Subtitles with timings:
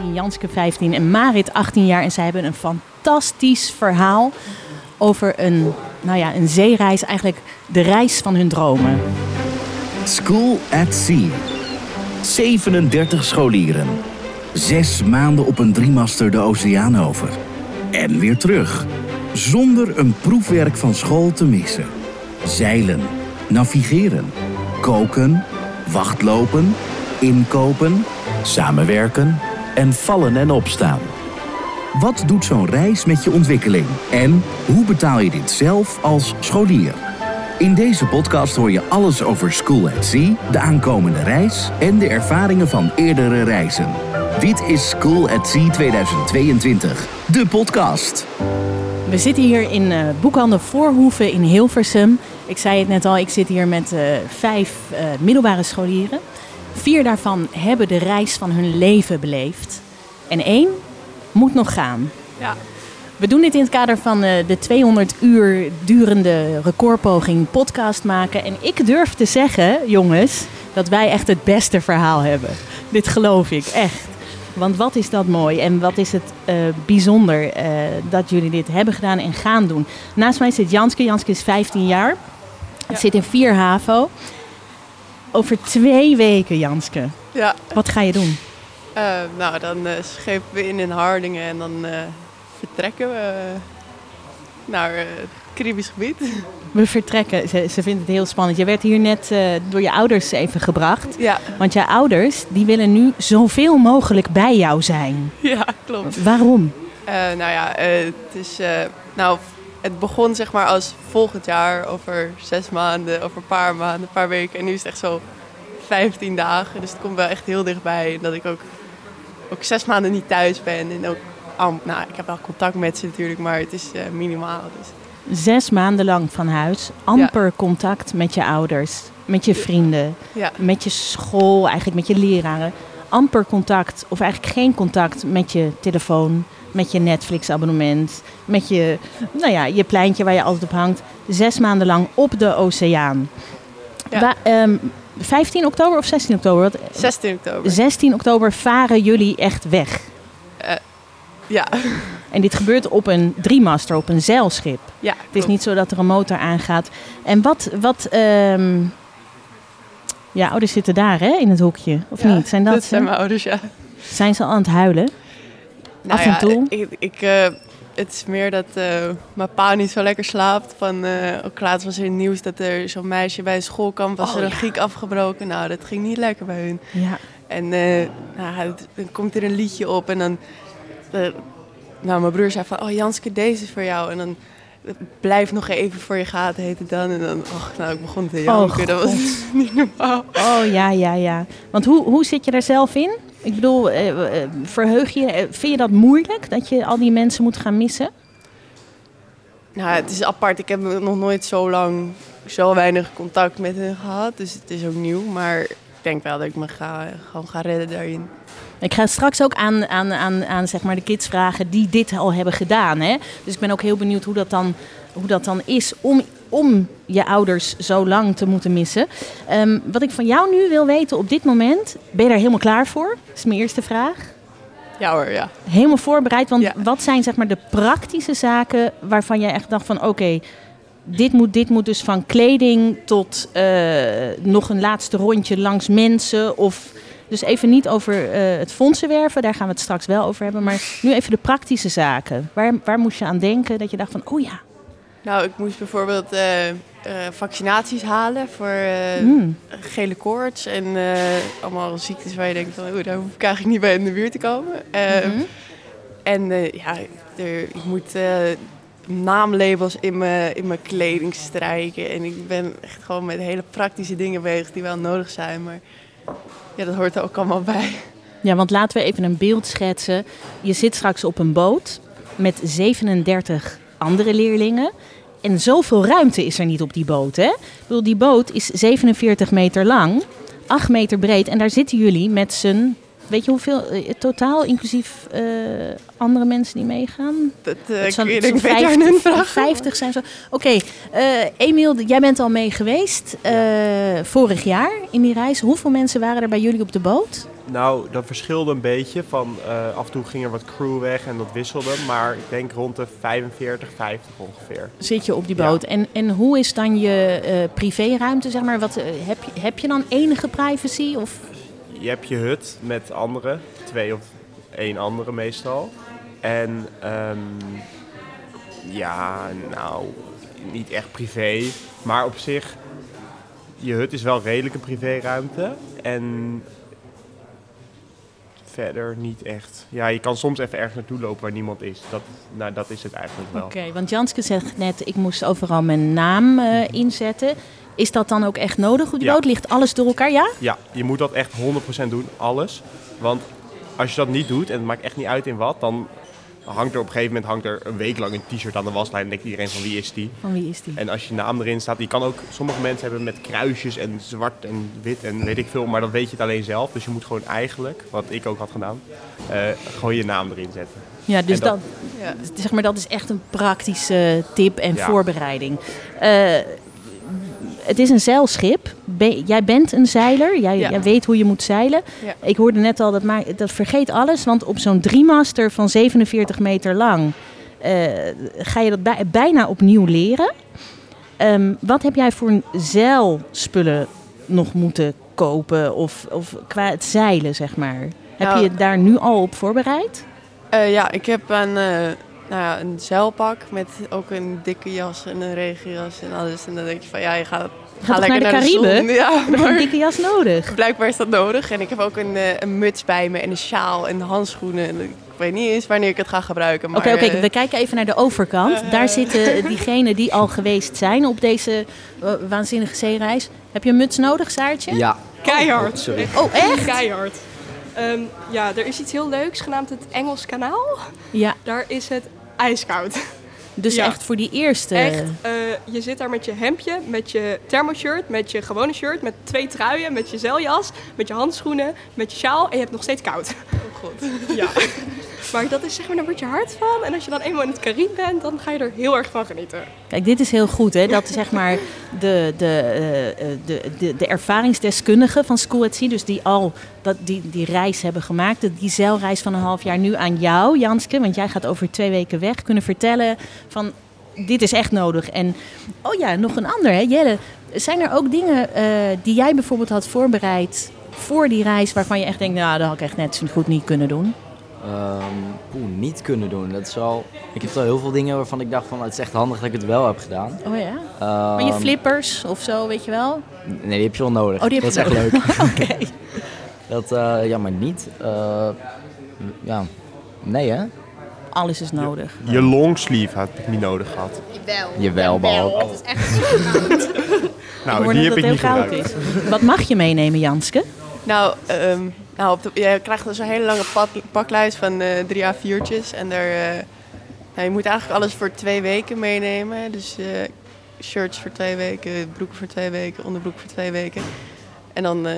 [0.00, 2.02] 17, Janske 15 en Marit 18 jaar.
[2.02, 4.32] En zij hebben een fantastisch verhaal
[4.98, 7.04] over een, nou ja, een zeereis.
[7.04, 9.00] Eigenlijk de reis van hun dromen.
[10.04, 11.28] School at Sea.
[12.22, 13.86] 37 scholieren.
[14.52, 17.28] Zes maanden op een driemaster de oceaan over.
[17.90, 18.86] En weer terug.
[19.32, 21.86] Zonder een proefwerk van school te missen.
[22.44, 23.00] Zeilen,
[23.48, 24.32] navigeren,
[24.80, 25.44] koken,
[25.92, 26.74] wachtlopen,
[27.20, 28.04] inkopen,
[28.42, 29.38] samenwerken
[29.74, 30.98] en vallen en opstaan.
[32.00, 33.86] Wat doet zo'n reis met je ontwikkeling?
[34.10, 36.94] En hoe betaal je dit zelf als scholier?
[37.58, 42.08] In deze podcast hoor je alles over School at Sea, de aankomende reis en de
[42.08, 43.86] ervaringen van eerdere reizen.
[44.40, 48.26] Dit is School at Sea 2022, de podcast.
[49.10, 52.18] We zitten hier in uh, Boekhandel Voorhoeven in Hilversum.
[52.46, 56.18] Ik zei het net al, ik zit hier met uh, vijf uh, middelbare scholieren.
[56.82, 59.80] Vier daarvan hebben de reis van hun leven beleefd.
[60.28, 60.68] En één
[61.32, 62.10] moet nog gaan.
[62.38, 62.56] Ja.
[63.16, 68.44] We doen dit in het kader van uh, de 200 uur durende recordpoging podcast maken.
[68.44, 72.50] En ik durf te zeggen, jongens, dat wij echt het beste verhaal hebben.
[72.88, 74.08] Dit geloof ik, echt.
[74.54, 76.54] Want wat is dat mooi en wat is het uh,
[76.86, 77.72] bijzonder uh,
[78.10, 79.86] dat jullie dit hebben gedaan en gaan doen.
[80.14, 81.04] Naast mij zit Janske.
[81.04, 82.16] Janske is 15 jaar.
[82.88, 82.96] Ja.
[82.96, 84.10] Zit in 4 HAVO.
[85.30, 87.08] Over twee weken, Janske.
[87.32, 87.54] Ja.
[87.74, 88.36] Wat ga je doen?
[88.96, 91.90] Uh, nou, dan uh, schepen we in in Hardingen en dan uh,
[92.58, 93.52] vertrekken we
[94.64, 96.16] naar het Caribisch gebied.
[96.72, 97.48] We vertrekken.
[97.48, 98.58] Ze, ze vindt het heel spannend.
[98.58, 99.32] Je werd hier net
[99.68, 101.14] door je ouders even gebracht.
[101.18, 101.38] Ja.
[101.58, 105.32] Want jouw ouders die willen nu zoveel mogelijk bij jou zijn.
[105.40, 106.22] Ja, klopt.
[106.22, 106.72] Waarom?
[107.36, 108.58] nou ja, het is...
[109.14, 109.38] nou,
[109.80, 114.12] het begon zeg maar als volgend jaar, over zes maanden, over een paar maanden, een
[114.12, 114.58] paar weken.
[114.58, 115.20] En nu is het echt zo
[115.86, 116.80] 15 dagen.
[116.80, 118.18] Dus het komt wel echt heel dichtbij.
[118.22, 118.60] Dat ik ook,
[119.52, 120.90] ook zes maanden niet thuis ben.
[120.90, 121.16] En ook,
[121.82, 124.60] nou, ik heb wel contact met ze natuurlijk, maar het is uh, minimaal.
[124.78, 124.88] Dus.
[125.42, 127.52] Zes maanden lang van huis, amper ja.
[127.56, 130.52] contact met je ouders, met je vrienden, ja.
[130.56, 132.72] met je school, eigenlijk met je leraren.
[133.08, 138.98] Amper contact, of eigenlijk geen contact met je telefoon, met je Netflix-abonnement, met je,
[139.32, 141.02] nou ja, je pleintje waar je altijd op hangt.
[141.28, 143.30] Zes maanden lang op de oceaan.
[144.10, 144.20] Ja.
[144.20, 146.62] Wa um, 15 oktober of 16 oktober?
[146.62, 146.78] Wat?
[146.92, 147.70] 16 oktober.
[147.70, 150.00] 16 oktober varen jullie echt weg.
[150.64, 150.72] Uh,
[151.46, 151.66] ja.
[152.30, 154.78] En dit gebeurt op een driemaster, op een zeilschip.
[155.00, 156.88] Ja, het is niet zo dat er een motor aangaat.
[157.22, 158.92] En wat, wat um,
[160.32, 162.48] ja, ouders zitten daar hè, in het hoekje, of ja, niet?
[162.48, 163.58] Zijn dat, dat zijn mijn ouders, ja.
[164.02, 165.08] Zijn ze al aan het huilen?
[166.02, 166.66] Nou Af en ja, toe?
[166.68, 167.46] Ik, ik, uh,
[167.94, 170.74] het is meer dat uh, mijn pa niet zo lekker slaapt.
[170.78, 173.62] Van, uh, ook laatst was er in het nieuws dat er zo'n meisje bij een
[173.62, 174.54] schoolkamp was Oh, er een ja.
[174.54, 175.46] giek afgebroken.
[175.46, 176.80] Nou, dat ging niet lekker bij hun.
[176.92, 177.18] Ja.
[177.46, 177.68] En
[178.36, 180.38] nou, dan komt er een liedje op en dan...
[182.00, 184.10] nou, mijn broer zei van, oh Janske, deze is voor jou.
[184.10, 184.36] En dan
[185.20, 187.10] blijf nog even voor je gaten, heet het dan.
[187.10, 188.80] En dan, och, nou, ik begon te janken.
[188.80, 189.14] Oh, dat was
[189.52, 190.24] niet normaal.
[190.36, 191.46] Oh ja, ja, ja.
[191.70, 193.10] Want hoe, hoe zit je daar zelf in?
[193.42, 197.10] Ik bedoel, uh, uh, verheug je, uh, vind je dat moeilijk dat je al die
[197.10, 198.10] mensen moet gaan missen?
[199.72, 200.58] Nou, het is apart.
[200.58, 202.10] Ik heb nog nooit zo lang,
[202.46, 204.36] zo weinig contact met hen gehad.
[204.36, 205.22] Dus het is ook nieuw.
[205.22, 208.28] Maar ik denk wel dat ik me ga, gewoon ga redden daarin.
[208.78, 212.12] Ik ga straks ook aan, aan, aan, aan zeg maar de kids vragen die dit
[212.12, 213.00] al hebben gedaan.
[213.00, 213.16] Hè?
[213.44, 214.74] Dus ik ben ook heel benieuwd hoe dat dan,
[215.12, 219.06] hoe dat dan is om, om je ouders zo lang te moeten missen.
[219.52, 222.58] Um, wat ik van jou nu wil weten op dit moment, ben je daar helemaal
[222.58, 223.16] klaar voor?
[223.26, 224.16] Dat is mijn eerste vraag.
[224.98, 225.48] Ja hoor, ja.
[225.70, 226.72] Helemaal voorbereid, want Ja.
[226.76, 230.38] wat zijn zeg maar de praktische zaken waarvan jij echt dacht van oké,
[231.04, 233.62] dit, moet, dit moet dus van kleding tot uh,
[234.42, 236.92] nog een laatste rondje langs mensen of...
[237.28, 240.62] Dus even niet over uh, het fondsenwerven, daar gaan we het straks wel over hebben.
[240.62, 242.50] Maar nu even de praktische zaken.
[242.52, 244.60] Waar, waar moest je aan denken dat je dacht van, oh ja.
[245.22, 246.74] Nou, ik moest bijvoorbeeld uh, uh,
[247.30, 248.74] vaccinaties halen voor
[249.22, 249.56] Mm.
[249.68, 250.84] gele koorts en
[251.62, 254.12] allemaal ziektes waar je denkt van, oh, daar hoef ik eigenlijk niet bij in de
[254.12, 254.82] buurt te komen.
[254.92, 255.42] Mhm.
[256.22, 256.96] En ja,
[257.36, 258.12] er, ik moet
[259.06, 262.10] naamlabels in mijn, in mijn kleding strijken.
[262.10, 265.62] En ik ben echt gewoon met hele praktische dingen bezig die wel nodig zijn.
[265.62, 265.80] Maar
[266.74, 267.90] ja, dat hoort er ook allemaal bij.
[268.40, 270.24] Ja, want laten we even een beeld schetsen.
[270.60, 272.00] Je zit straks op een boot
[272.36, 274.92] met 37 andere leerlingen.
[275.40, 277.36] En zoveel ruimte is er niet op die boot.
[277.36, 277.46] Hè?
[277.46, 280.22] Ik bedoel, die boot is 47 meter lang,
[280.66, 281.48] 8 meter breed.
[281.48, 282.96] En daar zitten jullie met z'n.
[283.26, 285.42] Weet je hoeveel eh, totaal, inclusief eh,
[286.20, 287.52] andere mensen die meegaan?
[287.62, 289.46] Dat uh, zal- denk ik beter aan hun vragen.
[289.46, 290.20] 50 zijn zo.
[290.50, 290.76] Oké,
[291.10, 291.22] eh,
[291.56, 293.52] Emiel, jij bent al mee geweest eh,
[294.22, 295.60] vorig jaar in die reis.
[295.60, 297.46] Hoeveel mensen waren er bij jullie op de boot?
[297.70, 299.22] Nou, dat verschilde een beetje.
[299.28, 301.90] Van, eh, af en toe ging er wat crew weg en dat wisselde.
[302.06, 304.90] Maar ik denk rond de 45, 50 ongeveer.
[304.98, 305.68] Zit je op die Ja.
[305.68, 305.82] boot?
[305.84, 308.78] En, en hoe is dan je eh, privéruimte, zeg maar?
[308.78, 308.94] Wat,
[309.26, 311.14] heb, je, heb je dan enige privacy?
[311.16, 311.38] Of
[311.98, 313.60] Je hebt je hut met anderen.
[313.84, 314.20] Twee of
[314.74, 315.90] één andere meestal.
[316.40, 317.38] En ehm,
[318.84, 320.04] ja, nou,
[320.72, 321.62] niet echt privé.
[322.02, 322.76] Maar op zich,
[323.76, 325.74] je hut is wel redelijk een privéruimte.
[326.02, 326.62] En
[328.64, 329.86] verder niet echt.
[329.88, 332.00] Ja, je kan soms even ergens naartoe lopen waar niemand is.
[332.10, 332.20] Dat,
[332.56, 333.64] nou, dat is het eigenlijk wel.
[333.64, 337.54] Oké, want Janske zegt net, ik moest overal mijn naam eh, inzetten.
[337.94, 339.34] Is dat dan ook echt nodig op die Ja.
[339.34, 339.44] boot?
[339.44, 340.30] Ligt alles door elkaar?
[340.30, 340.50] Ja?
[340.58, 342.82] Ja, je moet dat echt 100% doen, alles.
[343.18, 343.42] Want
[343.96, 346.08] als je dat niet doet, en het maakt echt niet uit in wat, dan
[346.64, 348.90] hangt er op een gegeven moment hangt er een week lang een t-shirt aan de
[348.90, 349.22] waslijn.
[349.24, 350.30] En denkt iedereen van wie is die?
[350.40, 350.92] Van wie is die?
[350.96, 354.20] En als je naam erin staat, die kan ook, sommige mensen hebben met kruisjes en
[354.22, 356.92] zwart en wit en weet ik veel, maar dan weet je het alleen zelf.
[356.92, 359.00] Dus je moet gewoon eigenlijk, wat ik ook had gedaan,
[359.48, 359.60] eh,
[359.98, 361.00] gewoon je naam erin zetten.
[361.24, 361.80] Ja, dus dat- dat,
[362.20, 362.34] Ja.
[362.54, 365.06] zeg maar, dat is echt een praktische tip en Ja.
[365.06, 365.78] voorbereiding.
[366.20, 366.54] Eh,
[367.90, 368.94] het is een zeilschip.
[369.44, 370.60] Jij bent een zeiler.
[370.60, 370.90] Jij, Ja.
[370.90, 372.02] jij weet hoe je moet zeilen.
[372.24, 372.34] Ja.
[372.48, 374.44] Ik hoorde net al, dat, ma- dat vergeet alles.
[374.44, 377.32] Want op zo'n driemaster van 47 meter lang...
[377.78, 377.92] eh,
[378.58, 380.52] ga je dat bij- bijna opnieuw leren.
[381.36, 384.06] Ehm, wat heb jij voor zeilspullen
[384.46, 385.94] nog moeten kopen?
[385.94, 388.00] Of, of qua het zeilen, zeg maar?
[388.36, 390.24] Heb Nou, je je daar nu al op voorbereid?
[390.68, 391.76] Eh, ja, ik heb een,
[392.50, 396.66] nou ja, een zeilpak met ook een dikke jas en een regenjas en alles.
[396.66, 397.70] En dan denk je van ja, je gaat,
[398.02, 398.96] ga naar lekker de naar de, Cariben?
[398.96, 399.08] zon.
[399.14, 400.74] Ja, Heb je een dikke jas nodig?
[400.74, 401.70] blijkbaar is dat nodig.
[401.70, 404.88] En ik heb ook een, eh, een muts bij me en een sjaal en handschoenen.
[404.88, 406.88] En ik weet niet eens wanneer ik het ga gebruiken.
[406.96, 408.80] Oké, Maar, oké, eh, we kijken even naar de overkant.
[408.82, 411.84] eh, Daar zitten diegenen die al geweest zijn op deze
[412.48, 413.48] waanzinnige zeereis.
[413.72, 414.94] Heb je een muts nodig, Saartje?
[414.96, 415.16] Ja.
[415.42, 415.98] Keihard.
[415.98, 416.26] Sorry.
[416.36, 416.84] Oh, echt?
[416.84, 417.34] Keihard.
[417.94, 418.20] Ehm,
[418.50, 420.98] ja, er is iets heel leuks genaamd het Engels Kanaal.
[421.30, 422.22] Ja, Daar is het
[422.60, 423.16] ijskoud.
[423.74, 424.06] dus Ja.
[424.06, 424.94] echt voor die eerste.
[424.94, 425.50] Echt, eh,
[425.84, 429.66] je zit daar met je hemdje, met je thermoshirt, met je gewone shirt, met twee
[429.66, 433.22] truien, met je zeiljas, met je handschoenen, met je sjaal en je hebt nog steeds
[433.22, 433.54] koud.
[434.00, 434.30] God.
[434.56, 434.68] Ja.
[435.52, 437.04] maar dat is zeg maar, daar word je hard van.
[437.04, 439.30] En als je dan eenmaal in het Caribe bent, dan ga je er heel erg
[439.30, 439.82] van genieten.
[440.08, 441.06] Kijk, dit is heel goed, hè?
[441.06, 441.78] Dat zeg maar
[442.18, 446.72] de, de, eh, eh, de, de, de ervaringsdeskundigen van School at Sea, dus die al
[447.02, 450.78] dat, die, die reis hebben gemaakt, die zeilreis van een half jaar nu aan jou,
[450.78, 453.36] Janske, want jij gaat over twee weken weg, kunnen vertellen
[453.68, 453.92] van
[454.34, 455.30] dit is echt nodig.
[455.30, 455.54] En
[456.02, 457.38] oh ja, nog een ander, hè, Jelle.
[457.74, 458.84] Zijn er ook dingen eh,
[459.22, 462.96] die jij bijvoorbeeld had voorbereid voor die reis, waarvan je echt denkt, nou, dat had
[462.96, 464.34] ik echt net zo goed niet kunnen doen?
[464.84, 465.22] Ehm,
[465.70, 466.68] poeh, niet kunnen doen.
[466.68, 467.24] Dat is al...
[467.54, 469.66] Ik heb al heel veel dingen waarvan ik dacht van het is echt handig dat
[469.66, 470.58] ik het wel heb gedaan.
[470.66, 470.92] Oh ja.
[471.18, 473.40] Ehm, Maar je flippers of zo, weet je wel?
[473.66, 474.62] Nee, die heb je wel nodig.
[474.62, 475.42] Oh, die heb dat je is echt leuk.
[475.70, 475.96] Oké.
[476.88, 478.08] Dat, eh, ja, maar niet.
[478.20, 478.68] Eh,
[479.62, 479.84] ja,
[480.42, 480.84] nee hè?
[481.50, 482.32] Alles is nodig.
[482.44, 484.40] Je longsleeve had ik niet nodig gehad.
[484.98, 485.86] Jawel, behalve.
[487.84, 489.14] Nou, hoor die heb dat ik het niet gebruikt.
[489.44, 489.48] is.
[489.48, 490.84] Wat mag je meenemen, Janske?
[491.22, 492.00] Nou, ehm,
[492.36, 496.12] nou op de, je krijgt dus een hele lange pad- paklijst van eh, drie A4'tjes.
[496.14, 496.82] En daar, eh,
[497.54, 499.92] nou, je moet eigenlijk alles voor twee weken meenemen.
[499.92, 500.24] Dus eh,
[501.02, 504.22] shirts voor twee weken, broeken voor twee weken, onderbroek voor twee weken.
[504.92, 505.34] En dan eh,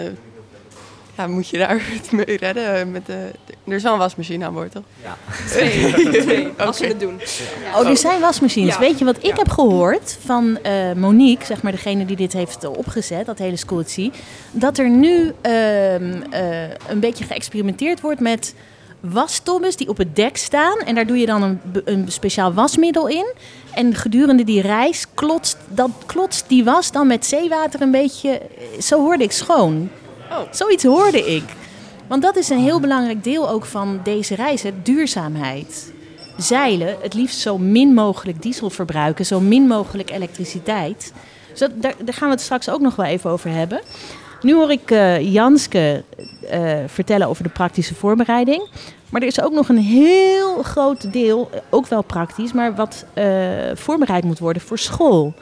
[1.16, 2.74] ja, moet je daar het mee redden.
[2.78, 3.30] eh, Met de,
[3.66, 4.82] er is wel een wasmachine aan boord, toch?
[5.50, 5.92] Twee,
[6.22, 6.92] twee als ze Oké.
[6.92, 7.20] het doen.
[7.76, 8.74] Oh, er zijn wasmachines.
[8.74, 8.80] Ja.
[8.80, 12.64] Weet je wat ik heb gehoord van eh, Monique, zeg maar degene die dit heeft
[12.64, 14.10] opgezet, dat hele Sea,
[14.50, 18.54] dat er nu ehm, eh, een beetje geëxperimenteerd wordt met
[19.00, 20.78] wastobbes die op het dek staan.
[20.78, 23.32] En daar doe je dan een, een speciaal wasmiddel in.
[23.74, 28.80] En gedurende die reis klotst, dat, klotst die was dan met zeewater een beetje, eh,
[28.80, 29.88] zo hoorde ik, schoon.
[30.32, 30.40] Oh.
[30.50, 31.44] Zoiets hoorde ik.
[32.06, 35.92] Want dat is een heel belangrijk deel ook van deze reis, hè, duurzaamheid.
[36.36, 41.12] Zeilen, het liefst zo min mogelijk diesel verbruiken, zo min mogelijk elektriciteit.
[41.50, 43.80] Dus dat, daar, daar gaan we het straks ook nog wel even over hebben.
[44.42, 46.04] Nu hoor ik eh, Janske
[46.50, 48.68] eh, vertellen over de praktische voorbereiding.
[49.10, 53.04] Maar er is ook nog een heel groot deel, eh, ook wel praktisch, maar wat
[53.74, 55.34] voorbereid moet worden voor school.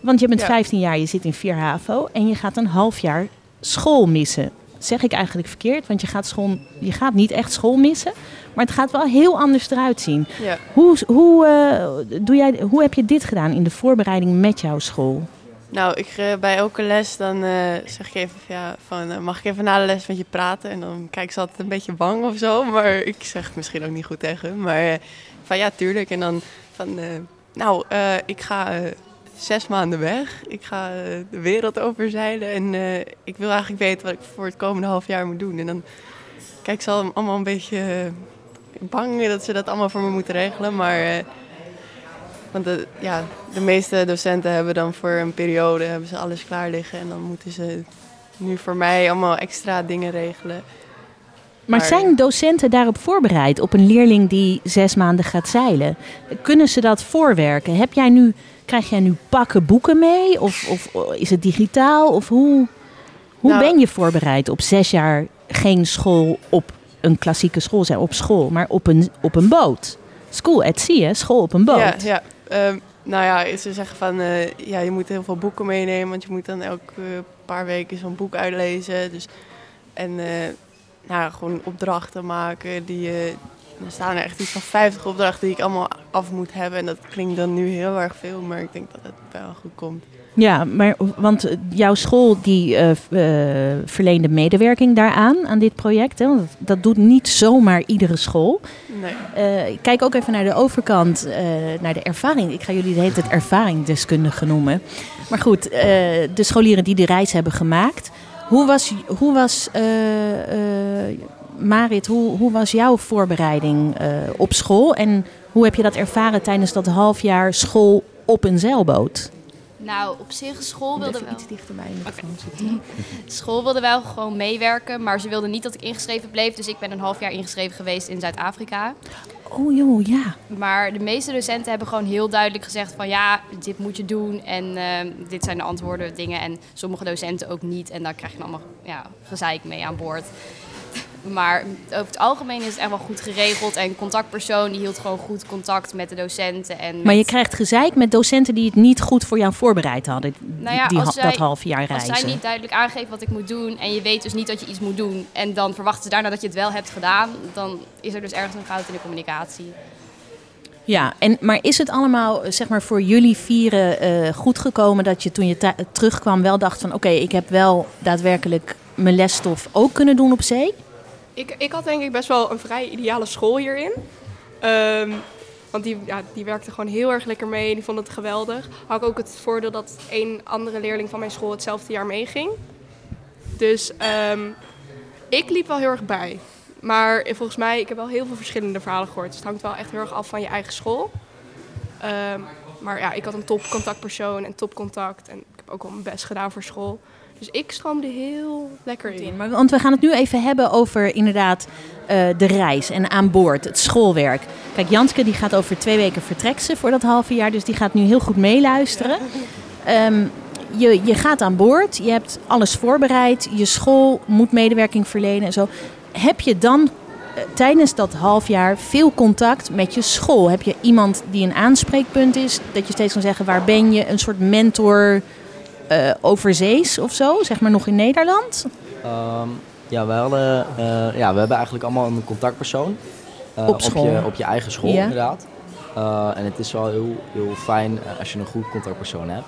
[0.00, 0.46] Want je bent Ja.
[0.46, 3.26] 15 jaar, je zit in 4 HAVO en je gaat een half jaar
[3.60, 4.50] school missen.
[4.78, 8.12] zeg ik eigenlijk verkeerd, want je gaat, school, je gaat niet echt school missen.
[8.54, 10.26] Maar het gaat wel heel anders eruit zien.
[10.42, 10.58] Ja.
[10.72, 14.78] Hoe, hoe, eh, doe jij, hoe heb je dit gedaan in de voorbereiding met jouw
[14.78, 15.28] school?
[15.68, 19.38] Nou, ik, eh, bij elke les dan eh, zeg ik even van, ja, van mag
[19.38, 20.70] ik even na de les met je praten?
[20.70, 23.84] En dan kijken ze altijd een beetje bang of zo, maar ik zeg het misschien
[23.84, 24.60] ook niet goed tegen hun.
[24.60, 24.98] Maar
[25.42, 26.10] van ja, tuurlijk.
[26.10, 26.40] En dan
[26.72, 26.98] van,
[27.52, 27.84] nou,
[28.26, 28.70] ik ga
[29.38, 30.42] zes maanden weg.
[30.46, 30.94] Ik ga eh,
[31.30, 35.06] de wereld overzeilen en eh, ik wil eigenlijk weten wat ik voor het komende half
[35.06, 35.58] jaar moet doen.
[35.58, 35.82] En dan
[36.62, 38.12] kijken ze al- allemaal een beetje eh,
[38.80, 41.22] bang dat ze dat allemaal voor me moeten regelen, maar...
[42.50, 46.70] want de, ja, de meeste docenten hebben dan voor een periode hebben ze alles klaar
[46.70, 46.98] liggen.
[46.98, 47.82] En dan moeten ze
[48.36, 50.62] nu voor mij allemaal extra dingen regelen.
[51.64, 55.96] Maar- zijn docenten daarop voorbereid, op een leerling die zes maanden gaat zeilen?
[56.42, 57.76] Kunnen ze dat voorwerken?
[57.76, 58.34] Heb jij nu,
[58.68, 60.40] krijg jij nu pakken boeken mee?
[60.40, 62.12] Of, of is het digitaal?
[62.12, 62.66] Of hoe,
[63.40, 67.98] hoe Nou- ben je voorbereid op zes jaar geen school op een klassieke school zijn,
[67.98, 69.98] op school, maar op een, op een boot?
[70.30, 71.14] School at sea, hè?
[71.14, 71.78] school op een boot.
[71.78, 72.22] Ja, ja.
[72.48, 76.08] Ehm, nou ja, ze zeggen van eh, ja, je moet heel veel boeken meenemen.
[76.08, 79.12] Want je moet dan elke paar weken zo'n boek uitlezen.
[79.12, 79.26] Dus,
[79.92, 80.48] en eh,
[81.06, 82.84] nou, gewoon opdrachten maken.
[82.84, 83.34] Die, eh,
[83.84, 86.78] er staan er echt iets van 50 opdrachten die ik allemaal af moet hebben.
[86.78, 89.70] En dat klinkt dan nu heel erg veel, maar ik denk dat het wel goed
[89.74, 90.04] komt.
[90.34, 95.74] Ja, maar want eh, jouw school die eh, v- eh, verleende medewerking daaraan, aan dit
[95.74, 96.18] project.
[96.18, 96.26] Hè?
[96.26, 98.60] Want dat- doet niet zomaar iedere school.
[99.00, 99.14] Nee.
[99.68, 101.44] Eh, kijk ook even naar de overkant, eh,
[101.80, 102.52] naar de ervaring.
[102.52, 103.30] Ik ga jullie de hele tijd
[104.46, 104.82] noemen.
[105.30, 105.80] Maar goed, eh,
[106.34, 108.10] de scholieren die de reis hebben gemaakt.
[108.48, 111.18] Hoe was, hoe was eh, eh,
[111.58, 114.94] Marit, hoe, hoe was jouw voorbereiding eh, op school?
[114.94, 119.30] En hoe heb je dat ervaren tijdens dat half jaar school op een zeilboot?
[119.76, 121.32] Nou, op zich, school wilde wel.
[121.32, 122.80] iets dichter bij de zitten.
[123.26, 126.54] School wilde wel gewoon meewerken, maar ze wilde niet dat ik ingeschreven bleef.
[126.54, 128.94] Dus ik ben een half jaar ingeschreven geweest in Zuid-Afrika.
[129.48, 130.36] Oh joh, ja.
[130.46, 134.44] Maar de meeste docenten hebben gewoon heel duidelijk gezegd van ja, dit moet je doen.
[134.44, 136.40] En ehm, dit zijn de antwoorden, dingen.
[136.40, 137.90] En sommige docenten ook niet.
[137.90, 140.24] En daar krijg je allemaal ja, gezeik mee aan boord.
[141.22, 143.76] Maar over het algemeen is het echt wel goed geregeld.
[143.76, 146.78] En contactpersoon die hield gewoon goed contact met de docenten.
[146.78, 150.34] En Maar je krijgt gezeik met docenten die het niet goed voor jou voorbereid hadden.
[150.58, 152.16] Nou ja, die, als ha- zij- dat half jaar Als reizen.
[152.16, 154.66] zij niet duidelijk aangeven wat ik moet doen en je weet dus niet dat je
[154.66, 157.78] iets moet doen en dan verwachten ze daarna dat je het wel hebt gedaan, dan
[158.00, 159.72] is er dus ergens een fout in de communicatie.
[160.84, 165.04] Ja, en, maar is het allemaal eh, zeg maar, voor jullie vieren eh, goed gekomen
[165.04, 169.68] dat je toen je terugkwam wel dacht van oké, ik heb wel daadwerkelijk mijn lesstof
[169.72, 170.74] ook kunnen doen op zee?
[171.38, 173.92] Ik, ik had denk ik best wel een vrij ideale school hierin.
[174.60, 175.12] Ehm,
[175.70, 177.74] want die, ja, die werkte gewoon heel erg lekker mee.
[177.74, 178.68] Die vond het geweldig.
[178.86, 182.50] Had ik ook het voordeel dat één andere leerling van mijn school hetzelfde jaar meeging.
[183.56, 184.50] Dus ehm,
[185.28, 186.38] ik liep wel heel erg bij.
[186.80, 189.26] Maar volgens mij, ik heb wel heel veel verschillende verhalen gehoord.
[189.26, 191.10] Dus het hangt wel echt heel erg af van je eigen school.
[192.00, 192.40] Ehm,
[192.78, 195.28] maar ja, ik had een topcontactpersoon en topcontact.
[195.28, 197.00] En ik heb ook wel mijn best gedaan voor school.
[197.38, 199.36] Dus ik stroomde heel lekker in.
[199.36, 201.66] Maar, want we gaan het nu even hebben over inderdaad
[202.06, 204.42] eh, de reis en aan boord, het schoolwerk.
[204.74, 207.76] Kijk, Janske die gaat over twee weken vertrekt ze voor dat halve jaar, dus die
[207.76, 209.18] gaat nu heel goed meeluisteren.
[209.84, 210.24] Ehm,
[210.76, 215.52] je, je gaat aan boord, je hebt alles voorbereid, je school moet medewerking verlenen en
[215.52, 215.68] zo.
[216.12, 216.90] Heb je dan
[217.34, 220.50] eh, tijdens dat half jaar veel contact met je school?
[220.50, 224.08] Heb je iemand die een aanspreekpunt is, dat je steeds kan zeggen waar ben je,
[224.08, 225.22] een soort mentor
[225.88, 228.66] eh overzees of zo, zeg maar nog in Nederland?
[229.02, 229.48] Ehm,
[229.88, 232.96] ja, we hadden, eh, ja, we hebben eigenlijk allemaal een contactpersoon.
[233.54, 234.02] eh, Op school.
[234.04, 235.02] Op je, op je eigen school, Ja.
[235.02, 235.46] inderdaad.
[236.36, 239.46] En het is wel heel, heel fijn als je een goed contactpersoon hebt.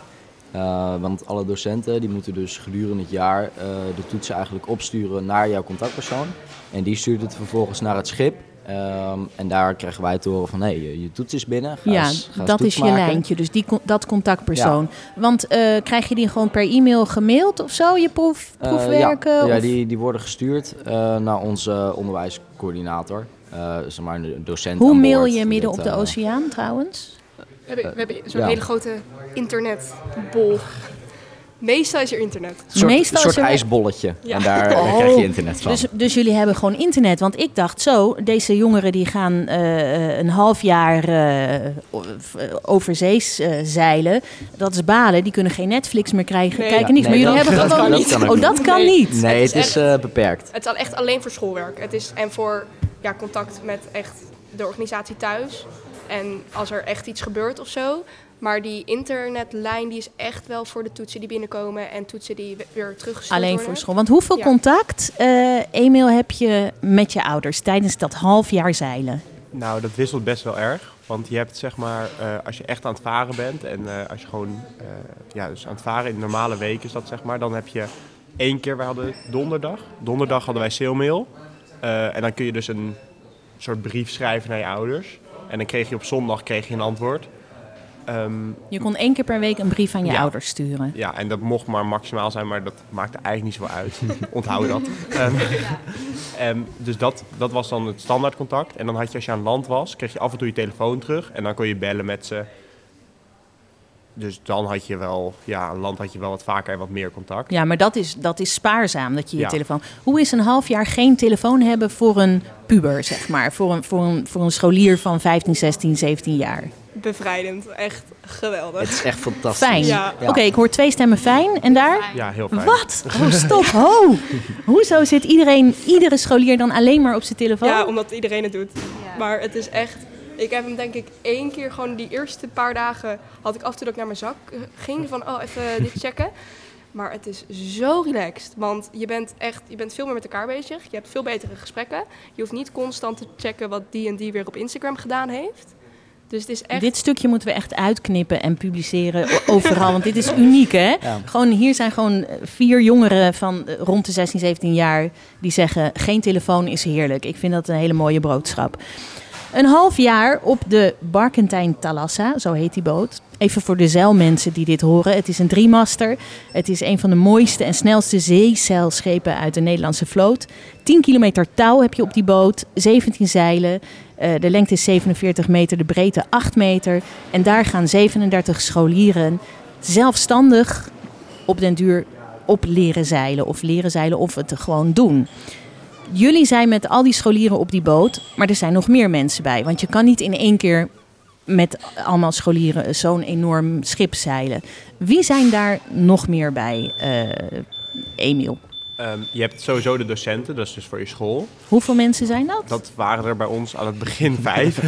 [1.01, 3.51] Want alle docenten die moeten dus gedurende het jaar
[3.97, 6.27] de toetsen eigenlijk opsturen naar jouw contactpersoon.
[6.73, 8.35] En die stuurt het vervolgens naar het schip.
[8.71, 11.77] Ehm, en daar krijgen wij te horen van, hé, je, je toets is binnen.
[11.77, 14.89] Ga Ja, eens- ga eens dat is je lijntje, dus die, dat contactpersoon.
[15.17, 19.33] Want eh, krijg je die gewoon per e-mail gemaild of zo, je proef, Eh, proefwerken?
[19.47, 23.27] ja, ja die, die worden gestuurd eh, naar onze onderwijscoördinator.
[23.51, 27.17] Eh zeg maar een docent Hoe aan mail je midden op de oceaan trouwens?
[27.37, 28.47] We hebben, we hebben zo'n ja.
[28.47, 28.95] hele grote
[29.35, 30.59] internetbol.
[31.61, 32.51] Meestal is er internet.
[32.51, 34.15] Een soort, Meestal soort is er- ijsbolletje.
[34.23, 34.37] Ja.
[34.37, 34.97] En daar, Oh.
[34.97, 35.73] krijg je internet van.
[35.73, 37.21] Dus, dus jullie hebben gewoon internet.
[37.21, 41.71] Want ik dacht zo, deze jongeren die gaan eh, een half jaar eh,
[42.19, 44.21] v- overzees eh, zeilen.
[44.57, 46.59] Dat is balen, die kunnen geen Netflix meer krijgen.
[46.61, 46.69] Nee.
[46.69, 47.07] kijken Ja, niks.
[47.09, 47.99] nee, maar jullie dat- hebben dat gewoon
[48.31, 48.31] niet.
[48.37, 48.99] oh, dat kan Nee.
[48.99, 49.23] niet.
[49.23, 50.49] nee, het het is eh, beperkt.
[50.53, 51.81] Het is al echt alleen voor schoolwerk.
[51.81, 52.67] Het is en voor
[53.01, 54.13] ja, contact met echt
[54.57, 55.67] de organisatie thuis.
[56.07, 58.05] En als er echt iets gebeurt of zo,
[58.41, 62.57] Maar die internetlijn die is echt wel voor de toetsen die binnenkomen en toetsen die
[62.57, 63.67] we- weer teruggestuurd Alleen worden.
[63.67, 63.95] voor school.
[63.95, 64.45] Want hoeveel Ja.
[64.45, 69.23] contact, eh Emiel, heb je met je ouders tijdens dat half jaar zeilen?
[69.51, 70.95] Nou, dat wisselt best wel erg.
[71.07, 74.11] Want je hebt zeg maar, eh, als je echt aan het varen bent en eh,
[74.11, 74.87] als je gewoon, eh,
[75.33, 77.85] ja, dus aan het varen in normale weken is dat zeg maar, dan heb je
[78.37, 79.81] één keer, wij hadden donderdag.
[79.99, 81.27] Donderdag hadden wij sailmail.
[81.81, 82.95] Eh, en dan kun je dus een
[83.59, 85.19] soort brief schrijven naar je ouders.
[85.49, 87.29] En dan kreeg je op zondag kreeg je een antwoord.
[88.11, 88.33] Ehm,
[88.69, 90.21] Je kon één keer per week een brief aan je Ja.
[90.21, 90.93] ouders sturen.
[90.95, 94.01] ja, en dat mocht maar maximaal zijn, maar dat maakte eigenlijk niet zoveel uit.
[94.39, 94.83] Onthoud dat.
[95.11, 95.35] Ehm,
[96.39, 98.77] ehm, dus dat, dat was dan het standaard contact.
[98.77, 100.53] En dan had je, als je aan land was, kreeg je af en toe je
[100.53, 101.31] telefoon terug.
[101.33, 102.45] En dan kon je bellen met ze.
[104.15, 106.89] Dus dan had je wel, ja, aan land had je wel wat vaker en wat
[106.89, 107.51] meer contact.
[107.51, 109.49] Ja, maar dat is, dat is spaarzaam, dat je je Ja.
[109.49, 109.83] telefoon...
[110.03, 113.53] Hoe is een half jaar geen telefoon hebben voor een puber, zeg maar?
[113.53, 116.65] Voor een, voor een, voor een scholier van 15, 16, 17 jaar?
[117.01, 118.81] Bevrijdend, echt geweldig.
[118.81, 119.69] Het is echt fantastisch.
[119.69, 119.87] Fijn.
[119.87, 120.15] Ja.
[120.27, 121.61] Oké, ik hoor twee stemmen fijn.
[121.63, 122.11] En daar?
[122.15, 122.65] Ja, heel fijn.
[122.65, 123.05] Wat?
[123.07, 123.65] Oh, stop.
[123.65, 124.15] Ho.
[124.65, 127.69] Hoezo zit iedereen, iedere scholier dan alleen maar op zijn telefoon?
[127.69, 128.71] Ja, omdat iedereen het doet.
[128.75, 129.17] Ja.
[129.19, 129.97] Maar het is echt...
[130.37, 133.19] Ik heb hem denk ik één keer gewoon die eerste paar dagen...
[133.41, 135.63] had ik af en toe dat ik naar mijn zak eh, ging van oh, even
[135.85, 136.31] dit checken.
[136.91, 138.53] Maar het is zo relaxed.
[138.57, 140.83] Want je bent echt je bent veel meer met elkaar bezig.
[140.83, 142.05] Je hebt veel betere gesprekken.
[142.35, 145.75] Je hoeft niet constant te checken wat die en die weer op Instagram gedaan heeft.
[146.31, 146.81] Dus het is echt...
[146.81, 150.97] Dit stukje moeten we echt uitknippen en publiceren overal, want dit is uniek, hè?
[151.01, 151.21] Ja.
[151.25, 155.09] Gewoon, hier zijn gewoon eh, vier jongeren van eh, rond de 16, 17 jaar
[155.39, 157.25] die zeggen: geen telefoon is heerlijk.
[157.25, 158.83] Ik vind dat een hele mooie boodschap.
[159.53, 163.21] Een half jaar op de Barkentijn Thalassa, zo heet die boot.
[163.39, 165.15] Even voor de zeilmensen die dit horen.
[165.15, 166.17] Het is een driemaster.
[166.53, 170.47] Het is een van de mooiste en snelste zeezeilschepen uit de Nederlandse vloot.
[170.83, 173.81] 10 kilometer touw heb je op die boot, 17 zeilen.
[174.15, 177.03] Eh, de lengte is 47 meter, de breedte 8 meter.
[177.31, 179.41] En daar gaan 37 scholieren
[179.81, 180.91] zelfstandig
[181.45, 182.05] op den duur
[182.45, 183.47] op leren zeilen.
[183.47, 185.27] Of leren zeilen of het gewoon doen.
[186.13, 189.43] Jullie zijn met al die scholieren op die boot, maar er zijn nog meer mensen
[189.43, 189.65] bij.
[189.65, 190.89] Want je kan niet in één keer
[191.45, 194.61] met allemaal scholieren zo'n enorm schip zeilen.
[194.97, 197.59] Wie zijn daar nog meer bij, eh,
[198.17, 198.59] Emiel?
[199.01, 201.49] Ehm, je hebt sowieso de docenten, dat is dus voor je school.
[201.69, 202.63] Hoeveel mensen zijn dat?
[202.67, 204.81] Dat waren er bij ons aan het begin vijf.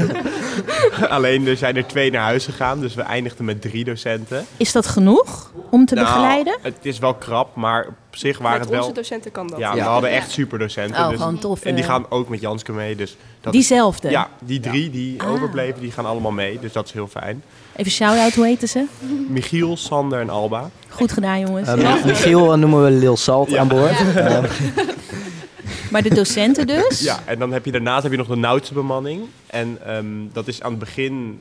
[1.08, 4.46] Alleen er zijn er twee naar huis gegaan, dus we eindigden met drie docenten.
[4.56, 6.56] Is dat genoeg om te Nou, begeleiden?
[6.62, 8.80] Het is wel krap, maar op zich waren met het wel...
[8.88, 9.58] onze docenten kan dat.
[9.58, 9.82] Ja, Ja.
[9.84, 11.02] we hadden echt super docenten.
[11.02, 11.62] Oh, dus, gewoon tof.
[11.64, 12.96] en die eh, gaan ook met Janske mee.
[12.96, 14.06] Dus dat Diezelfde?
[14.08, 15.30] is, ja, die drie die Ah.
[15.30, 16.58] overbleven, die gaan allemaal mee.
[16.60, 17.42] Dus dat is heel fijn.
[17.76, 18.84] Even shout-out, hoe heten ze?
[19.28, 20.70] Michiel, Sander en Alba.
[20.88, 21.68] Goed gedaan, jongens.
[21.68, 23.58] Eh, Michiel noemen we Lil Salt Ja.
[23.60, 24.02] aan boord.
[25.90, 27.00] Maar de docenten dus?
[27.00, 29.22] Ja, en dan heb je daarnaast heb je nog de nauwste bemanning.
[29.46, 31.40] En ehm, dat is aan het begin,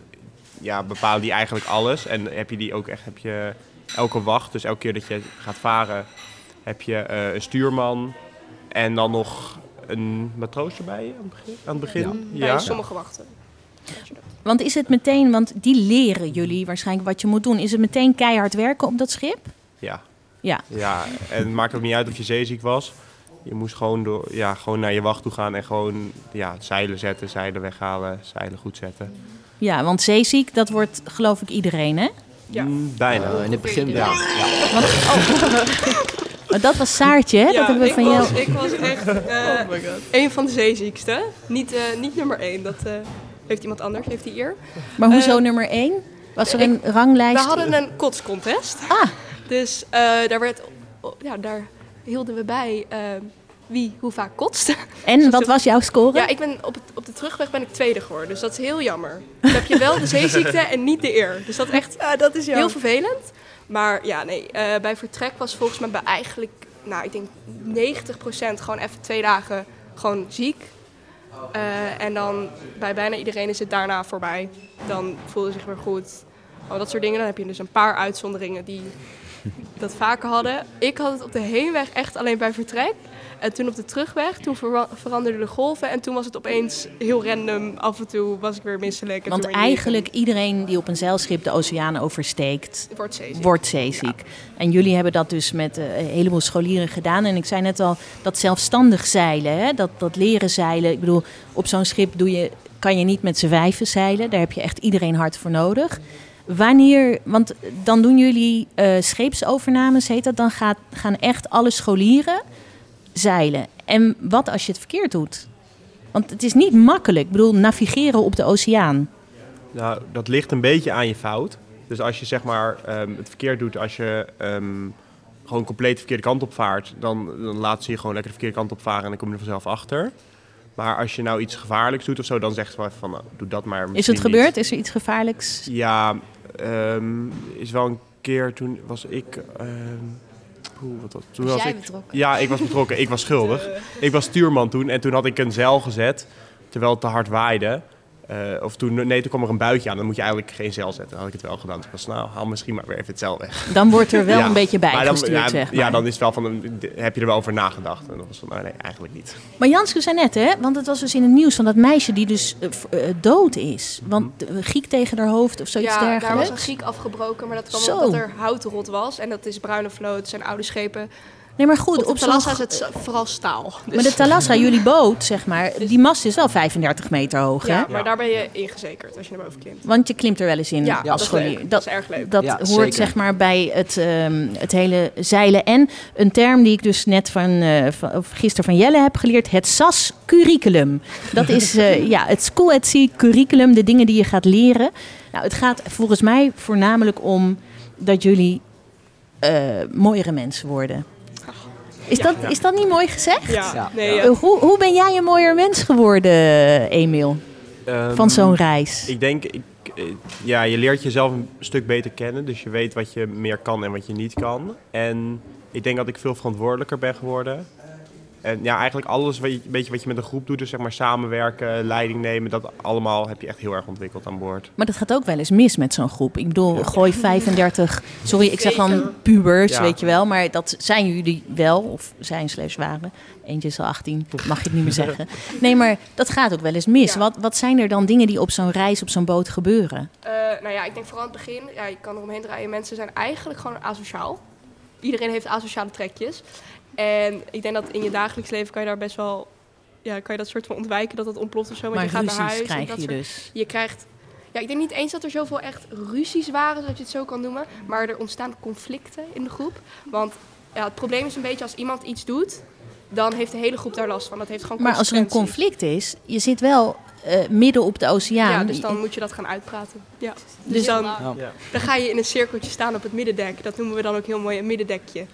[0.61, 2.05] ja, bepalen die eigenlijk alles.
[2.07, 3.53] En heb je die ook echt, heb je
[3.95, 6.05] elke wacht, dus elke keer dat je gaat varen,
[6.63, 8.13] heb je eh, een stuurman.
[8.67, 11.55] En dan nog een matroos erbij aan het begin.
[11.65, 12.29] Aan het begin.
[12.33, 13.25] Bij sommige wachten.
[14.43, 17.60] Want is het meteen, want die leren jullie waarschijnlijk wat je moet doen.
[17.60, 19.38] Is het meteen keihard werken op dat schip?
[19.80, 20.01] Ja.
[20.41, 20.62] Ja.
[20.67, 22.93] Ja, en het maakt ook niet uit of je zeeziek was.
[23.43, 26.99] Je moest gewoon, door, ja, gewoon naar je wacht toe gaan en gewoon ja, zeilen
[26.99, 29.13] zetten, zeilen weghalen, zeilen goed zetten.
[29.58, 32.08] Ja, want zeeziek, dat wordt geloof ik iedereen, hè?
[32.47, 32.63] Ja.
[32.63, 33.30] Mm, bijna.
[33.43, 33.93] in het begin Ja.
[33.93, 34.15] wel.
[34.73, 36.10] Want, oh.
[36.49, 37.45] Maar dat was Saartje, hè?
[37.45, 38.41] dat Ja, hebben we ik van was, jou.
[38.41, 39.60] ik was echt eh
[40.12, 41.23] een van de zeeziekste.
[41.47, 42.93] Niet, eh, niet nummer één, dat eh,
[43.51, 44.55] heeft iemand anders, heeft die eer.
[44.97, 45.93] Maar hoezo eh, nummer één?
[46.35, 47.41] Was er ik- een ranglijst?
[47.43, 48.77] We hadden een kotscontest.
[48.87, 49.03] Ah,
[49.47, 50.61] Dus eh, daar, werd,
[51.21, 51.67] ja, daar
[52.03, 52.99] hielden we bij eh,
[53.67, 54.75] wie hoe vaak kotst.
[55.05, 56.17] en wat was jouw score?
[56.17, 58.57] Ja, ik ben op, het, op de terugweg ben ik tweede geworden, dus dat is
[58.57, 59.21] heel jammer.
[59.39, 61.43] Dan heb je wel de zeeziekte en niet de eer.
[61.45, 63.31] Dus dat echt dat is heel vervelend.
[63.65, 66.51] Maar ja, nee, eh, bij vertrek was volgens mij bij eigenlijk,
[66.83, 67.27] nou ik denk
[68.57, 70.55] 90% gewoon even twee dagen gewoon ziek.
[71.51, 72.49] Eh, en dan
[72.80, 74.49] bij bijna iedereen is het daarna voorbij.
[74.88, 76.23] Dan voelde ze zich weer goed.
[76.67, 77.17] Al dat soort dingen.
[77.17, 78.82] Dan heb je dus een paar uitzonderingen die
[79.80, 80.65] dat vaker hadden.
[80.80, 82.93] Ik had het op de heenweg echt alleen bij vertrek.
[83.39, 85.89] En toen op de terugweg, toen vera- veranderden de golven.
[85.89, 87.77] En toen was het opeens heel random.
[87.77, 89.27] Af en toe was ik weer misselijk.
[89.27, 93.43] Want eigenlijk iedereen die op een zeilschip de oceaan oversteekt, wordt zeeziek.
[93.43, 94.21] wordt zeeziek.
[94.58, 97.25] En jullie hebben dat dus met eh, een heleboel scholieren gedaan.
[97.25, 99.73] En ik zei net al, dat zelfstandig zeilen, hè?
[99.73, 100.91] Dat, dat leren zeilen.
[100.91, 101.23] Ik bedoel,
[101.54, 104.30] op zo'n schip doe je, kan je niet met z'n vijven zeilen.
[104.30, 105.99] Daar heb je echt iedereen hard voor nodig.
[106.45, 110.36] Wanneer, want dan doen jullie eh, scheepsovernames, heet dat.
[110.36, 112.41] Dan gaat, gaan echt alle scholieren
[113.13, 113.67] zeilen.
[113.86, 115.47] En wat als je het verkeerd doet?
[116.12, 117.25] Want het is niet makkelijk.
[117.25, 119.10] Ik bedoel, navigeren op de oceaan.
[119.71, 121.58] Nou, dat ligt een beetje aan je fout.
[121.88, 124.88] Dus als je zeg maar ehm, het verkeerd doet, als je ehm,
[125.45, 128.38] gewoon compleet de verkeerde kant op vaart, dan, dan laat ze je gewoon lekker de
[128.38, 130.12] verkeerde kant op varen en dan kom je er vanzelf achter.
[130.75, 133.12] Maar als je nou iets gevaarlijks doet of zo, dan zegt ze wel even van,
[133.12, 133.88] nou, doe dat maar.
[133.93, 134.25] Is het niet.
[134.25, 134.57] gebeurd?
[134.57, 135.67] Is er iets gevaarlijks?
[135.71, 136.15] Ja,
[136.55, 139.39] ehm, is wel een keer toen was ik.
[139.57, 139.67] ehm,
[140.84, 142.17] oeh, wat was, toen Was was jij ik, betrokken?
[142.17, 142.99] Ja, ik was betrokken.
[142.99, 143.67] Ik was schuldig.
[143.99, 146.27] Ik was stuurman toen en toen had ik een zeil gezet
[146.69, 147.81] terwijl het te hard waaide.
[148.31, 149.97] Eh, of toen, nee, toen kwam er een buitje aan.
[149.97, 151.09] Dan moet je eigenlijk geen zeil zetten.
[151.09, 151.79] Dan had ik het wel gedaan.
[151.79, 153.67] Ik was, nou, haal misschien maar weer even het zeil weg.
[153.73, 154.45] Dan wordt er wel Ja.
[154.45, 155.75] een beetje Maar dan- bijgestuurd, ja, zeg maar.
[155.75, 156.61] Ja, dan is het wel van,
[156.95, 158.07] heb je er wel over nagedacht?
[158.09, 159.35] En dan was van, nou, nee, eigenlijk niet.
[159.57, 162.13] Maar Janske zei net, hè, want het was dus in het nieuws van dat meisje
[162.13, 162.69] die dus eh,
[163.09, 164.01] eh, dood is.
[164.03, 166.49] Want uh, giek tegen haar hoofd of zoiets ja, daar dergelijks.
[166.49, 167.97] was een giek afgebroken, maar dat kwam Zo.
[167.97, 169.19] omdat er hout rot was.
[169.19, 171.09] En dat is bruine vloot, zijn oude schepen.
[171.57, 172.17] Nee, maar goed, Op de op.
[172.17, 173.73] Talassa is het vooral staal.
[173.85, 177.67] Dus- Maar de Talassa, jullie boot, zeg maar, die mast is wel 35 meter hoog,
[177.67, 177.73] hè?
[177.73, 179.83] ja, maar daar ben je ingezekerd als je naar boven klimt.
[179.85, 181.49] Want je klimt er wel eens in Ja, als dat is scholier.
[181.57, 181.69] leuk.
[181.69, 182.31] Dat is erg leuk.
[182.31, 182.93] Dat Ja, hoort zeker.
[182.93, 185.63] zeg maar bij het, ehm, het hele zeilen.
[185.63, 189.17] En een term die ik dus net van, eh, van of gisteren van Jelle heb
[189.17, 189.51] geleerd.
[189.51, 191.01] Het SAS curriculum.
[191.33, 193.73] Dat is eh, ja, het School at Sea curriculum.
[193.73, 194.89] De dingen die je gaat leren.
[195.31, 197.57] Nou, het gaat volgens mij voornamelijk om
[197.97, 198.61] dat jullie
[199.39, 199.51] eh,
[199.91, 201.05] mooiere mensen worden.
[202.12, 203.52] Is, dat, is dat niet mooi gezegd?
[203.52, 203.91] Ja, Ja.
[203.95, 204.30] nee, Eh, ja.
[204.30, 206.32] hoe, hoe ben jij een mooier mens geworden,
[206.89, 207.38] Emiel?
[207.86, 209.08] Van Ehm, zo'n reis?
[209.08, 209.62] Ik denk, ik,
[209.95, 210.04] eh,
[210.43, 212.45] ja, je leert jezelf een stuk beter kennen.
[212.45, 214.76] Dus je weet wat je meer kan en wat je niet kan.
[214.91, 217.67] En ik denk dat ik veel verantwoordelijker ben geworden.
[218.41, 220.69] En ja, eigenlijk alles wat je, een beetje wat je met een groep doet, dus
[220.69, 224.71] zeg maar samenwerken, leiding nemen, dat allemaal heb je echt heel erg ontwikkeld aan boord.
[224.75, 226.38] Maar dat gaat ook wel eens mis met zo'n groep.
[226.38, 229.12] Ik bedoel, gooi 35, sorry, ik zeg dan Zeker.
[229.21, 229.82] pubers, Ja.
[229.82, 230.25] weet je wel.
[230.25, 233.12] Maar dat zijn jullie wel, of zijn slash waren.
[233.45, 235.27] Eentje is al 18, mag je het niet meer zeggen.
[235.62, 237.13] Nee, maar dat gaat ook wel eens mis.
[237.13, 237.19] Ja.
[237.19, 240.10] Wat, wat zijn er dan dingen die op zo'n reis, op zo'n boot gebeuren?
[240.19, 242.69] Eh, nou ja, ik denk vooral aan het begin, ja, je kan er omheen draaien.
[242.69, 244.39] Mensen zijn eigenlijk gewoon asociaal.
[244.99, 246.43] Iedereen heeft asociale trekjes.
[247.01, 249.47] En ik denk dat in je dagelijks leven kan je daar best wel,
[250.01, 251.81] ja, kan je dat soort van ontwijken dat het ontploft of zo.
[251.83, 252.59] Want Maar je gaat naar huis.
[252.59, 253.49] en krijg dat je soort- dus.
[253.53, 254.05] Je krijgt,
[254.51, 257.25] ja, ik denk niet eens dat er zoveel echt ruzies waren, zoals je het zo
[257.25, 257.63] kan noemen.
[257.85, 259.79] Maar er ontstaan conflicten in de groep.
[260.05, 260.33] Want
[260.75, 262.61] ja, het probleem is een beetje als iemand iets doet,
[263.09, 264.37] dan heeft de hele groep daar last van.
[264.37, 267.99] Dat heeft gewoon Maar als er een conflict is, je zit wel eh, midden op
[267.99, 268.51] de oceaan.
[268.51, 270.03] Ja, dus dan moet je dat gaan uitpraten.
[270.17, 270.33] Ja.
[270.63, 271.33] Dus, Dus- dan, Ja.
[271.71, 273.63] dan ga je in een cirkeltje staan op het middendek.
[273.63, 275.25] Dat noemen we dan ook heel mooi een middendekje.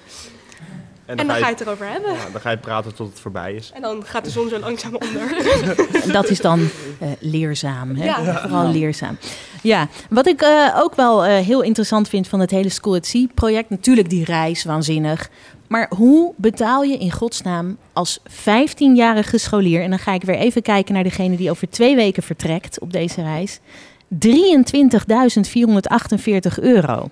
[1.08, 2.14] En dan, ga ga je het erover hebben.
[2.14, 3.72] ja, dan ga je praten tot het voorbij is.
[3.74, 5.36] En dan gaat de zon zo langzaam onder.
[6.04, 7.96] En dat is dan eh, leerzaam.
[7.96, 8.06] Hè?
[8.06, 8.40] Ja.
[8.42, 9.18] Vooral leerzaam.
[9.62, 13.06] Ja, wat ik eh, ook wel eh, heel interessant vind van het hele School at
[13.06, 15.30] Sea project, natuurlijk die reis, waanzinnig.
[15.68, 20.62] Maar hoe betaal je in godsnaam als 15-jarige scholier, en dan ga ik weer even
[20.62, 23.60] kijken naar degene die over twee weken vertrekt op deze reis,
[24.14, 24.20] 23.448
[26.62, 27.10] euro.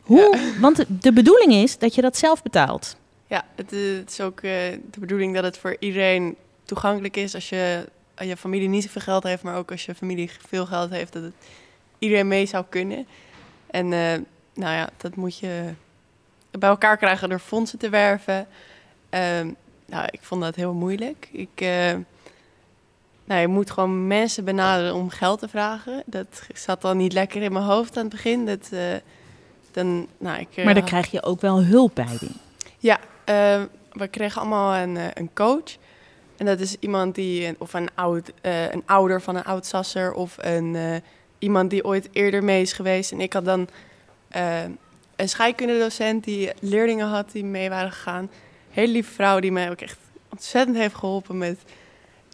[0.00, 0.38] Hoe?
[0.60, 2.96] Want de bedoeling is dat je dat zelf betaalt.
[3.28, 4.52] Ja, het, eh, het is ook eh,
[4.90, 7.34] de bedoeling dat het voor iedereen toegankelijk is.
[7.34, 10.66] Als je, als je familie niet zoveel geld heeft, maar ook als je familie veel
[10.66, 11.34] geld heeft, dat het
[11.98, 13.06] iedereen mee zou kunnen.
[13.70, 14.20] En eh,
[14.54, 15.72] nou ja, dat moet je
[16.50, 18.46] bij elkaar krijgen door fondsen te werven.
[19.10, 19.50] Ehm,
[19.86, 21.28] nou, ik vond dat heel moeilijk.
[21.32, 21.60] Ik,
[23.24, 26.02] nou, je moet gewoon mensen benaderen om geld te vragen.
[26.06, 28.46] Dat zat dan niet lekker in mijn hoofd aan het begin.
[28.46, 28.68] Dat,
[29.72, 32.16] dan, nou, ik, Maar daar krijg je ook wel hulp bij.
[32.20, 32.36] die.
[32.78, 33.62] ja, eh,
[33.92, 35.76] we kregen allemaal een, eh, een coach.
[36.38, 40.12] En dat is iemand die, of een, oud, eh, een ouder van een oud sasser,
[40.12, 40.94] of een, eh,
[41.38, 43.12] iemand die ooit eerder mee is geweest.
[43.12, 43.68] En ik had dan
[44.28, 44.62] eh,
[45.16, 48.30] een scheikundedocent die leerlingen had die mee waren gegaan.
[48.70, 51.58] Hele lieve vrouw die mij ook echt ontzettend heeft geholpen met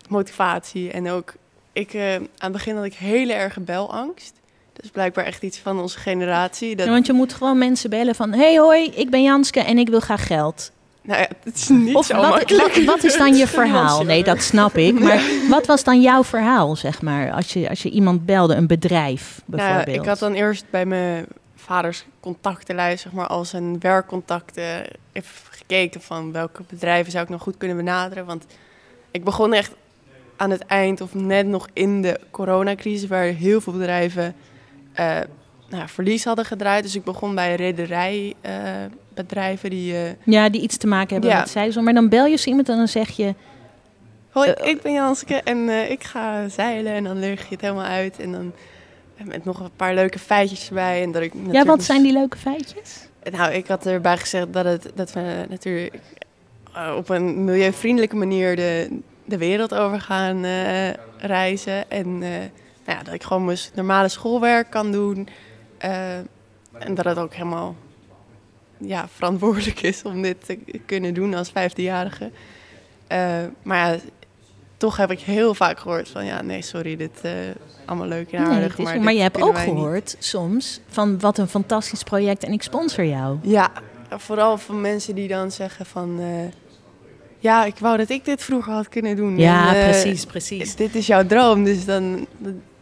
[0.08, 0.90] motivatie.
[0.90, 1.34] En ook,
[1.72, 4.34] ik, aan het begin had ik hele erge belangst.
[4.72, 6.76] Dat is blijkbaar echt iets van onze generatie.
[6.76, 8.32] Dat, Ja, want je moet gewoon mensen bellen van...
[8.32, 10.72] hey hoi, ik ben Janske en ik wil graag geld.
[11.04, 12.74] Nou ja, het is niet Of zo wat, makkelijk.
[12.74, 14.04] wat, wat is dan je verhaal?
[14.04, 15.00] Nee, dat snap ik.
[15.00, 17.32] Maar wat was dan jouw verhaal, zeg maar?
[17.32, 19.96] Als je, als je iemand belde, een bedrijf Nou bijvoorbeeld.
[19.96, 26.00] ik had dan eerst bij mijn vaders contactenlijst, zeg maar, als een werkcontacten, even gekeken
[26.00, 28.26] van welke bedrijven zou ik nog goed kunnen benaderen.
[28.26, 28.44] Want
[29.10, 29.72] ik begon echt
[30.36, 34.34] aan het eind of net nog in de coronacrisis, waar heel veel bedrijven
[34.92, 35.18] eh,
[35.68, 36.82] nou, verlies hadden gedraaid.
[36.82, 39.94] Dus ik begon bij rederijbedrijven die...
[39.94, 41.38] eh, Ja, die iets te maken hebben Ja.
[41.38, 41.84] met zeilen.
[41.84, 43.34] Maar dan bel je zo iemand en dan zeg je...
[44.30, 46.92] Hoi, Eh, ik ben Janske en eh, ik ga zeilen.
[46.92, 48.18] En dan leg je het helemaal uit.
[48.18, 48.52] En dan
[49.16, 51.02] eh, met nog een paar leuke feitjes erbij.
[51.02, 53.08] En dat ik Ja, wat zijn die leuke feitjes?
[53.32, 55.94] Nou, ik had erbij gezegd dat, het, dat we natuurlijk
[56.74, 61.90] eh, op een milieuvriendelijke manier de, de wereld over gaan eh, reizen.
[61.90, 62.28] En eh,
[62.86, 65.28] nou ja, dat ik gewoon mijn normale schoolwerk kan doen.
[65.84, 66.16] Eh,
[66.72, 67.76] en dat het ook helemaal
[68.78, 72.30] ja, verantwoordelijk is om dit te kunnen doen als vijfdejarige.
[73.12, 73.98] Uh, maar ja,
[74.76, 77.32] toch heb ik heel vaak gehoord van ja, nee, sorry, dit uh,
[77.84, 78.76] allemaal leuk en aardig.
[78.76, 79.62] Nee, maar, maar je hebt ook niet.
[79.62, 83.38] gehoord soms van wat een fantastisch project en ik sponsor jou.
[83.42, 83.70] Ja,
[84.10, 86.20] vooral van mensen die dan zeggen van...
[86.20, 86.26] Uh,
[87.38, 89.38] ja, ik wou dat ik dit vroeger had kunnen doen.
[89.38, 90.74] Ja, En, precies, precies.
[90.74, 92.26] Dit is jouw droom, dus dan...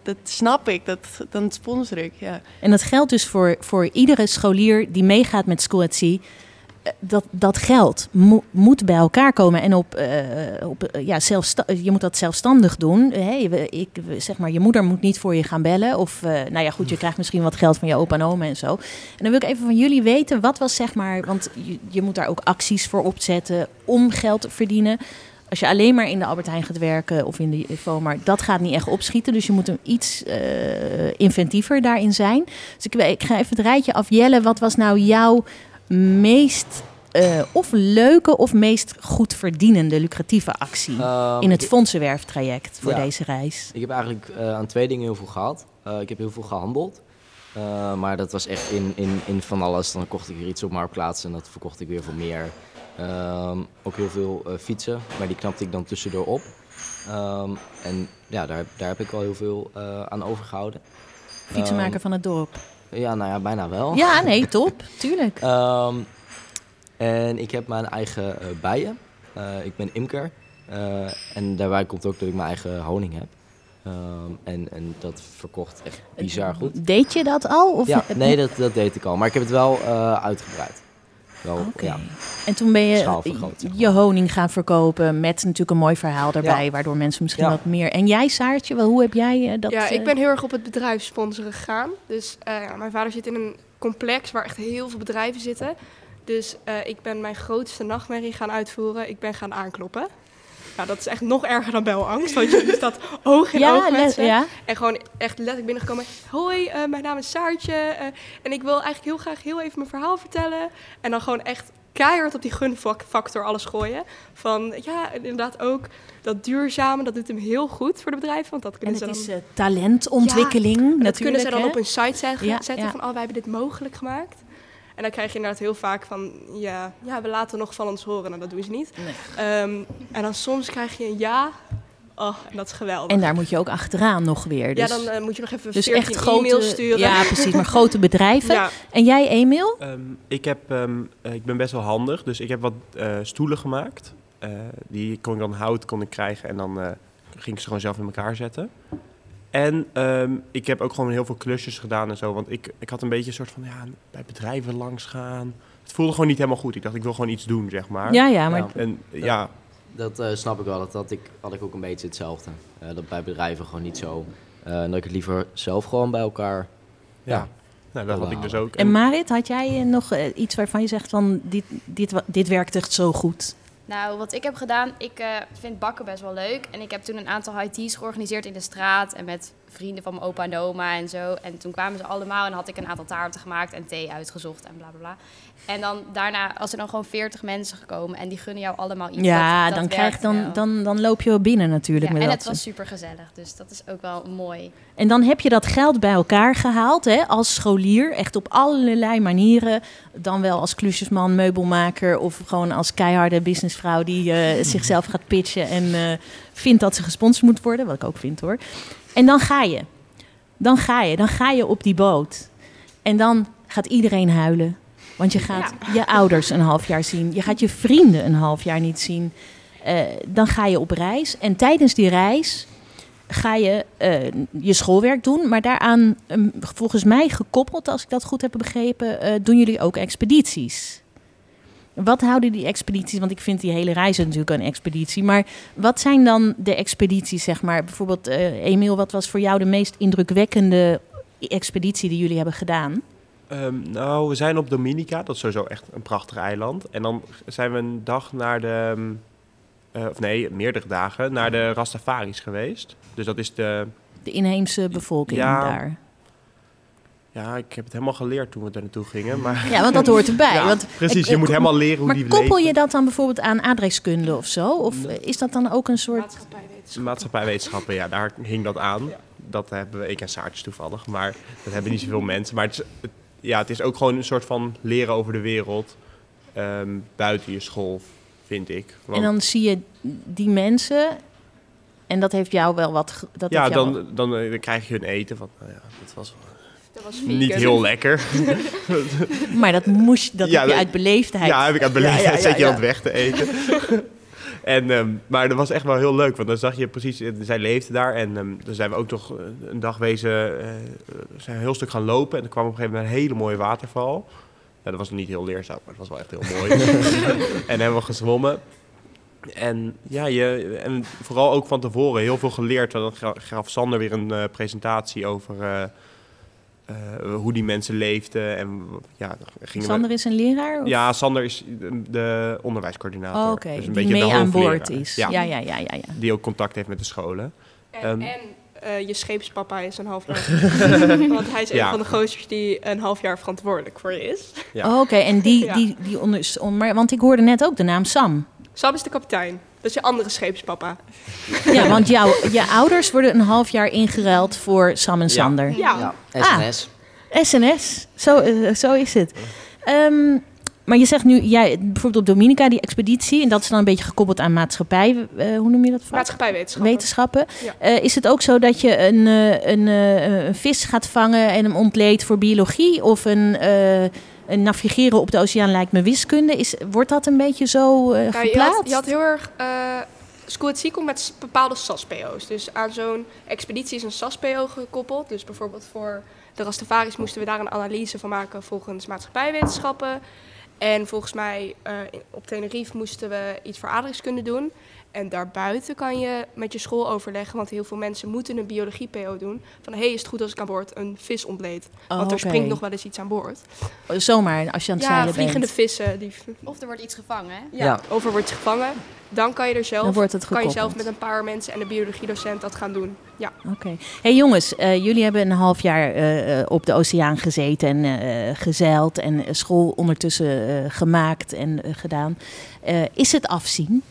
[0.03, 0.99] Dat, snap ik, dat,
[1.31, 2.41] dan sponsor ik, ja.
[2.61, 6.17] En dat geldt dus voor, voor iedere scholier die meegaat met School at Sea.
[6.83, 11.19] Eh, Dat, dat geld mo- moet bij elkaar komen en op, eh, op eh, ja,
[11.83, 13.12] je moet dat zelfstandig doen.
[13.12, 13.88] Hè, je, ik,
[14.19, 15.99] zeg maar, je moeder moet niet voor je gaan bellen.
[15.99, 18.45] Of, eh, nou ja, goed, je krijgt misschien wat geld van je opa en oma
[18.45, 18.67] en zo.
[18.67, 18.79] En
[19.29, 22.15] dan wil ik even van jullie weten, wat was zeg maar, want je, je moet
[22.15, 24.99] daar ook acties voor opzetten om geld te verdienen.
[25.53, 28.43] Als je alleen maar in de Albert Heijn gaat werken of in de FOMAR, dat
[28.43, 29.33] gaat niet echt opschieten.
[29.33, 32.45] Dus je moet een iets eh, inventiever daarin zijn.
[32.77, 34.07] Dus ik, ik ga even het rijtje af.
[34.11, 35.45] Jelle, wat was nou jouw
[36.21, 42.93] meest eh, of leuke of meest goed verdienende lucratieve actie Ehm, in het fondsenwerftraject voor
[42.93, 43.05] Ja.
[43.05, 43.71] deze reis?
[43.75, 45.67] Ik heb eigenlijk eh, aan twee dingen heel veel gehad.
[45.83, 47.01] Eh, ik heb heel veel gehandeld.
[47.53, 49.93] Eh, maar dat was echt in, in, in van alles.
[49.93, 52.51] Dan kocht ik weer iets op Marktplaats en dat verkocht ik weer voor meer.
[52.97, 56.41] Ehm, ook heel veel eh, fietsen, maar die knapte ik dan tussendoor op.
[57.09, 57.51] Ehm,
[57.83, 60.81] en ja, daar, daar heb ik wel heel veel eh, aan overgehouden.
[61.27, 62.55] Fietsenmaker van het dorp.
[62.91, 63.95] Ehm, ja, nou ja, bijna wel.
[63.95, 64.83] Ja, nee, top.
[64.99, 65.39] Tuurlijk.
[65.41, 65.95] Ehm,
[66.97, 68.99] en ik heb mijn eigen eh, bijen.
[69.63, 70.31] Ik ben imker.
[71.35, 73.27] En daarbij komt ook dat ik mijn eigen honing heb.
[73.83, 76.87] Ehm, en, en dat verkocht echt bizar goed.
[76.87, 77.73] Deed je dat al?
[77.73, 79.17] Of Ja, nee, dat, dat deed ik al.
[79.17, 79.79] Maar ik heb het wel
[80.23, 80.83] uitgebreid.
[81.43, 81.85] Wel, Oké.
[81.85, 81.97] ja.
[82.47, 83.21] En toen ben je
[83.75, 86.71] je honing gaan verkopen met natuurlijk een mooi verhaal daarbij, Ja.
[86.71, 87.51] waardoor mensen misschien Ja.
[87.51, 87.91] wat meer.
[87.93, 89.71] En jij, Saartje, wel, hoe heb jij eh, dat?
[89.71, 91.91] ja, eh, ik ben heel erg op het bedrijf sponsoren gegaan.
[92.07, 95.75] Dus eh, ja, mijn vader zit in een complex waar echt heel veel bedrijven zitten.
[96.25, 99.09] Dus eh, ik ben mijn grootste nachtmerrie gaan uitvoeren.
[99.09, 100.07] Ik ben gaan aankloppen.
[100.77, 103.91] Nou, dat is echt nog erger dan belangst, want je staat oog in ja, oog
[103.91, 104.23] met les- ze.
[104.23, 104.45] ja.
[104.65, 106.05] En gewoon echt letterlijk binnengekomen.
[106.31, 107.73] Hoi, eh, mijn naam is Saartje.
[107.73, 108.07] eh,
[108.43, 110.69] en ik wil eigenlijk heel graag heel even mijn verhaal vertellen.
[111.01, 114.03] En dan gewoon echt keihard op die gunfactor alles gooien.
[114.33, 115.81] Van ja, inderdaad ook
[116.23, 118.51] dat duurzame, dat doet hem heel goed voor de bedrijven.
[118.51, 119.37] Want dat En kunnen het ze dan...
[119.37, 121.05] is eh, talentontwikkeling En natuurlijk.
[121.05, 121.67] dat kunnen ze dan hè?
[121.67, 122.91] op hun site Ja, zetten ja.
[122.91, 124.35] van, oh, wij hebben dit mogelijk gemaakt.
[124.95, 128.05] En dan krijg je inderdaad heel vaak van, ja, ja we laten nog van ons
[128.05, 128.31] horen.
[128.31, 128.93] Nou, dat doen ze niet.
[129.37, 129.77] Ehm,
[130.13, 131.51] en dan soms krijg je een ja.
[132.15, 133.17] Oh, en dat is geweldig.
[133.17, 134.75] En daar moet je ook achteraan nog weer.
[134.75, 136.99] Dus, ja, dan eh, moet je nog even dus 14 echt grote, e-mails sturen.
[136.99, 138.55] Ja, precies, maar grote bedrijven.
[138.55, 138.71] Ja.
[138.91, 139.77] En jij, Emiel?
[139.79, 143.19] Ehm, ik, heb, ehm, eh, ik ben best wel handig, dus ik heb wat eh,
[143.23, 144.15] stoelen gemaakt.
[144.43, 144.51] Eh,
[144.89, 146.91] die kon ik dan hout kon ik krijgen en dan eh,
[147.37, 148.71] ging ik ze gewoon zelf in elkaar zetten.
[149.53, 152.33] En ehm, ik heb ook gewoon heel veel klusjes gedaan en zo.
[152.33, 155.55] Want ik, ik had een beetje een soort van, ja, bij bedrijven langs gaan.
[155.83, 156.75] Het voelde gewoon niet helemaal goed.
[156.75, 158.12] Ik dacht, ik wil gewoon iets doen, zeg maar.
[158.12, 158.69] Ja, ja, maar Ja.
[158.75, 159.49] En ja,
[159.93, 160.79] Dat eh, snap ik wel.
[160.79, 162.51] Dat had ik, had ik ook een beetje hetzelfde.
[162.79, 164.25] Eh, dat bij bedrijven gewoon niet zo.
[164.62, 166.67] eh, en dat ik het liever zelf gewoon bij elkaar.
[167.23, 167.35] ja.
[167.37, 167.49] Ja.
[167.93, 168.75] Nou, dat had ik dus ook.
[168.75, 172.49] En Marit, had jij eh, nog eh, iets waarvan je zegt van dit, dit, dit
[172.49, 173.55] werkt echt zo goed?
[173.93, 176.67] Nou, wat ik heb gedaan, ik eh, vind bakken best wel leuk.
[176.71, 179.13] En ik heb toen een aantal high georganiseerd in de straat.
[179.13, 181.35] En met vrienden van mijn opa en oma en zo.
[181.43, 184.67] En toen kwamen ze allemaal en had ik een aantal taarten gemaakt en thee uitgezocht
[184.67, 185.17] en bla bla bla.
[185.67, 189.11] En dan daarna, als er dan gewoon 40 mensen gekomen en die gunnen jou allemaal
[189.11, 189.21] iets.
[189.21, 190.53] Ja, dat, dat dan, krijg, dan, wel.
[190.53, 192.07] dan, dan loop je wel binnen natuurlijk.
[192.07, 192.39] Ja, met en dat.
[192.39, 194.73] het was super gezellig, dus dat is ook wel mooi.
[194.95, 198.13] En dan heb je dat geld bij elkaar gehaald hè, als scholier.
[198.13, 199.83] Echt op allerlei manieren.
[200.13, 205.69] Dan wel als klusjesman, meubelmaker of gewoon als keiharde businessvrouw die eh, zichzelf gaat pitchen
[205.69, 206.19] en eh,
[206.53, 207.87] vindt dat ze gesponsord moet worden.
[207.87, 208.59] Wat ik ook vind hoor.
[209.14, 209.81] En dan ga je.
[210.57, 211.16] Dan ga je.
[211.16, 212.48] Dan ga je op die boot.
[213.03, 214.77] En dan gaat iedereen huilen.
[215.16, 217.35] Want je gaat je ouders een half jaar zien.
[217.35, 219.33] Je gaat je vrienden een half jaar niet zien.
[219.85, 221.38] Eh, dan ga je op reis.
[221.38, 222.66] En tijdens die reis
[223.29, 225.48] ga je eh, je schoolwerk doen.
[225.48, 229.81] Maar daaraan, ehm, volgens mij gekoppeld, als ik dat goed heb begrepen, eh, doen jullie
[229.81, 231.02] ook expedities.
[231.95, 233.19] Wat houden die expedities?
[233.19, 235.25] Want ik vind die hele reis natuurlijk een expeditie.
[235.25, 237.85] Maar wat zijn dan de expedities, zeg maar?
[237.85, 241.01] Bijvoorbeeld, eh Emiel, wat was voor jou de meest indrukwekkende
[241.41, 243.03] expeditie die jullie hebben gedaan?
[243.49, 245.23] Ehm, nou, we zijn op Dominica.
[245.23, 246.91] Dat is sowieso echt een prachtig eiland.
[246.91, 248.93] En dan zijn we een dag naar de...
[248.97, 249.13] ehm,
[249.93, 252.97] eh, of nee, meerdere dagen naar de Rastafaris geweest.
[253.15, 253.87] Dus dat is de...
[254.23, 255.61] De inheemse bevolking Ja.
[255.61, 255.97] daar.
[257.35, 259.40] Ja, ik heb het helemaal geleerd toen we daar naartoe gingen.
[259.40, 260.55] Maar Ja, want dat hoort erbij.
[260.61, 262.64] Ja, want, precies, ik- je moet helemaal leren hoe maar die koppel leven.
[262.66, 264.71] je dat dan bijvoorbeeld aan aardrijkskunde of zo?
[264.79, 266.21] Of is dat dan ook een soort...
[266.21, 267.03] Maatschappijwetenschap.
[267.05, 269.11] Maatschappijwetenschappen, ja, daar hing dat aan.
[269.37, 271.07] Dat hebben we, ik en Saartjes toevallig.
[271.07, 272.55] Maar dat hebben niet zoveel mensen.
[272.55, 275.40] Maar het is, het- ja, het is ook gewoon een soort van leren over de
[275.40, 275.97] wereld
[276.53, 278.01] ehm, buiten je school,
[278.47, 278.97] vind ik.
[279.05, 279.79] Want- En dan zie je
[280.25, 281.16] die mensen.
[282.07, 283.27] En dat heeft jou wel wat.
[283.37, 285.37] Dat ja, heeft jou dan, dan, eh, dan krijg je hun eten.
[285.37, 286.35] Van, nou ja, dat was
[286.95, 287.59] Dat was niet vegan.
[287.61, 288.21] heel lekker.
[289.61, 290.39] maar dat moest.
[290.39, 291.47] Dat Ja, heb je dat- uit beleefdheid.
[291.47, 292.25] Ja, heb ik aan beleefdheid.
[292.25, 292.67] Ja, ja, ja, zet je ja.
[292.67, 293.49] aan het weg te eten.
[294.65, 297.31] en, ehm, maar dat was echt wel heel leuk, want dan zag je precies, eh,
[297.41, 298.15] zij leefde daar.
[298.15, 300.67] En ehm dan zijn we ook nog eh, een dag wezen, eh,
[301.37, 302.39] zijn een heel stuk gaan lopen.
[302.39, 304.29] En er kwam op een gegeven moment een hele mooie waterval.
[304.85, 306.71] Ja, dat was niet heel leerzaam, maar het was wel echt heel mooi.
[307.73, 308.61] en hebben we gezwommen.
[309.55, 312.93] En ja, je, en vooral ook van tevoren heel veel geleerd.
[312.93, 315.91] Want dan ga- gaf Sander weer een presentatie over
[316.85, 316.95] eh,
[317.35, 318.57] hoe die mensen leefden.
[318.57, 318.83] En
[319.16, 320.81] ja, gingen we- Sander is een leraar?
[320.81, 323.53] of- ja, Sander is de, de onderwijscoördinator.
[323.53, 325.14] Oh, Dus een die beetje mee de aan boord is.
[325.14, 325.87] Ja, Ja, ja, ja, ja.
[325.95, 326.01] ja.
[326.18, 327.53] Die ook contact heeft met de scholen.
[327.90, 328.21] En, Ehm.
[328.21, 328.40] en
[328.81, 330.47] eh, je scheepspapa is een half jaar.
[331.29, 331.85] Want hij is Ja.
[331.85, 334.53] een van de gozers die een half jaar verantwoordelijk voor je is.
[334.73, 334.95] Ja.
[334.95, 335.75] Oh, Oké, en die, Ja.
[335.75, 338.47] die, die onder, want ik hoorde net ook de naam Sam.
[338.73, 339.61] Sam is de kapitein.
[339.83, 340.97] Dat is je andere scheepspapa.
[341.73, 345.68] Ja, want jouw je ouders worden een half jaar ingeruild voor Sam en Sander.
[345.77, 346.14] Ja.
[346.33, 346.59] Ja, Ah.
[346.61, 346.88] SNS.
[347.33, 349.33] SNS, zo, eh, zo is het.
[349.85, 350.38] Ehm,
[350.85, 353.85] maar je zegt nu, jij, bijvoorbeeld op Dominica, die expeditie, en dat is dan een
[353.85, 356.01] beetje gekoppeld aan maatschappij, eh, hoe noem je dat?
[356.03, 356.11] vak?
[356.12, 356.90] Maatschappijwetenschappen.
[356.92, 357.47] Wetenschappen.
[357.64, 357.75] Ja.
[357.79, 361.49] Eh, is het ook zo dat je een, eh, een, eh, een vis gaat vangen
[361.49, 363.05] en hem ontleedt voor biologie?
[363.05, 364.11] Of een, eh, een
[364.57, 366.53] navigeren op de oceaan lijkt me wiskunde?
[366.53, 368.77] Is, wordt dat een beetje zo eh, Ja, je, geplaatst?
[368.77, 369.51] had, je had heel erg...
[369.57, 370.01] eh
[370.47, 372.47] School at Sea komt met bepaalde SAS-PO's.
[372.47, 375.29] Dus aan zo'n expeditie is een SAS-PO gekoppeld.
[375.29, 376.23] Dus bijvoorbeeld voor
[376.55, 380.21] de Rastafaris moesten we daar een analyse van maken volgens maatschappijwetenschappen.
[380.79, 381.95] En volgens mij eh,
[382.31, 384.73] op Tenerife moesten we iets voor aardrijkskunde doen.
[385.12, 389.37] En daarbuiten kan je met je school overleggen, want heel veel mensen moeten een biologie-PO
[389.37, 389.62] doen.
[389.83, 391.88] Van, hé, hey, is het goed als ik aan boord een vis ontleed?
[392.09, 392.46] Oh, Want er oké.
[392.46, 393.59] springt nog wel eens iets aan boord.
[394.16, 395.70] Zomaar, als je aan het Ja, zeilen vliegende bent.
[395.72, 396.33] vissen, die
[396.64, 397.61] Of er wordt iets gevangen, hè?
[397.77, 398.01] ja, Ja.
[398.09, 398.92] over wordt gevangen.
[399.29, 401.72] Dan kan je er zelf, Dan wordt het kan je zelf met een paar mensen
[401.72, 403.16] en een biologiedocent dat gaan doen.
[403.37, 403.96] Ja, Oké.
[404.22, 408.05] Hey jongens, eh, jullie hebben een half jaar eh, eh, op de oceaan gezeten en
[408.20, 412.38] eh, gezeild en school ondertussen eh, gemaakt en gedaan.
[412.83, 414.03] Eh, is het afzien?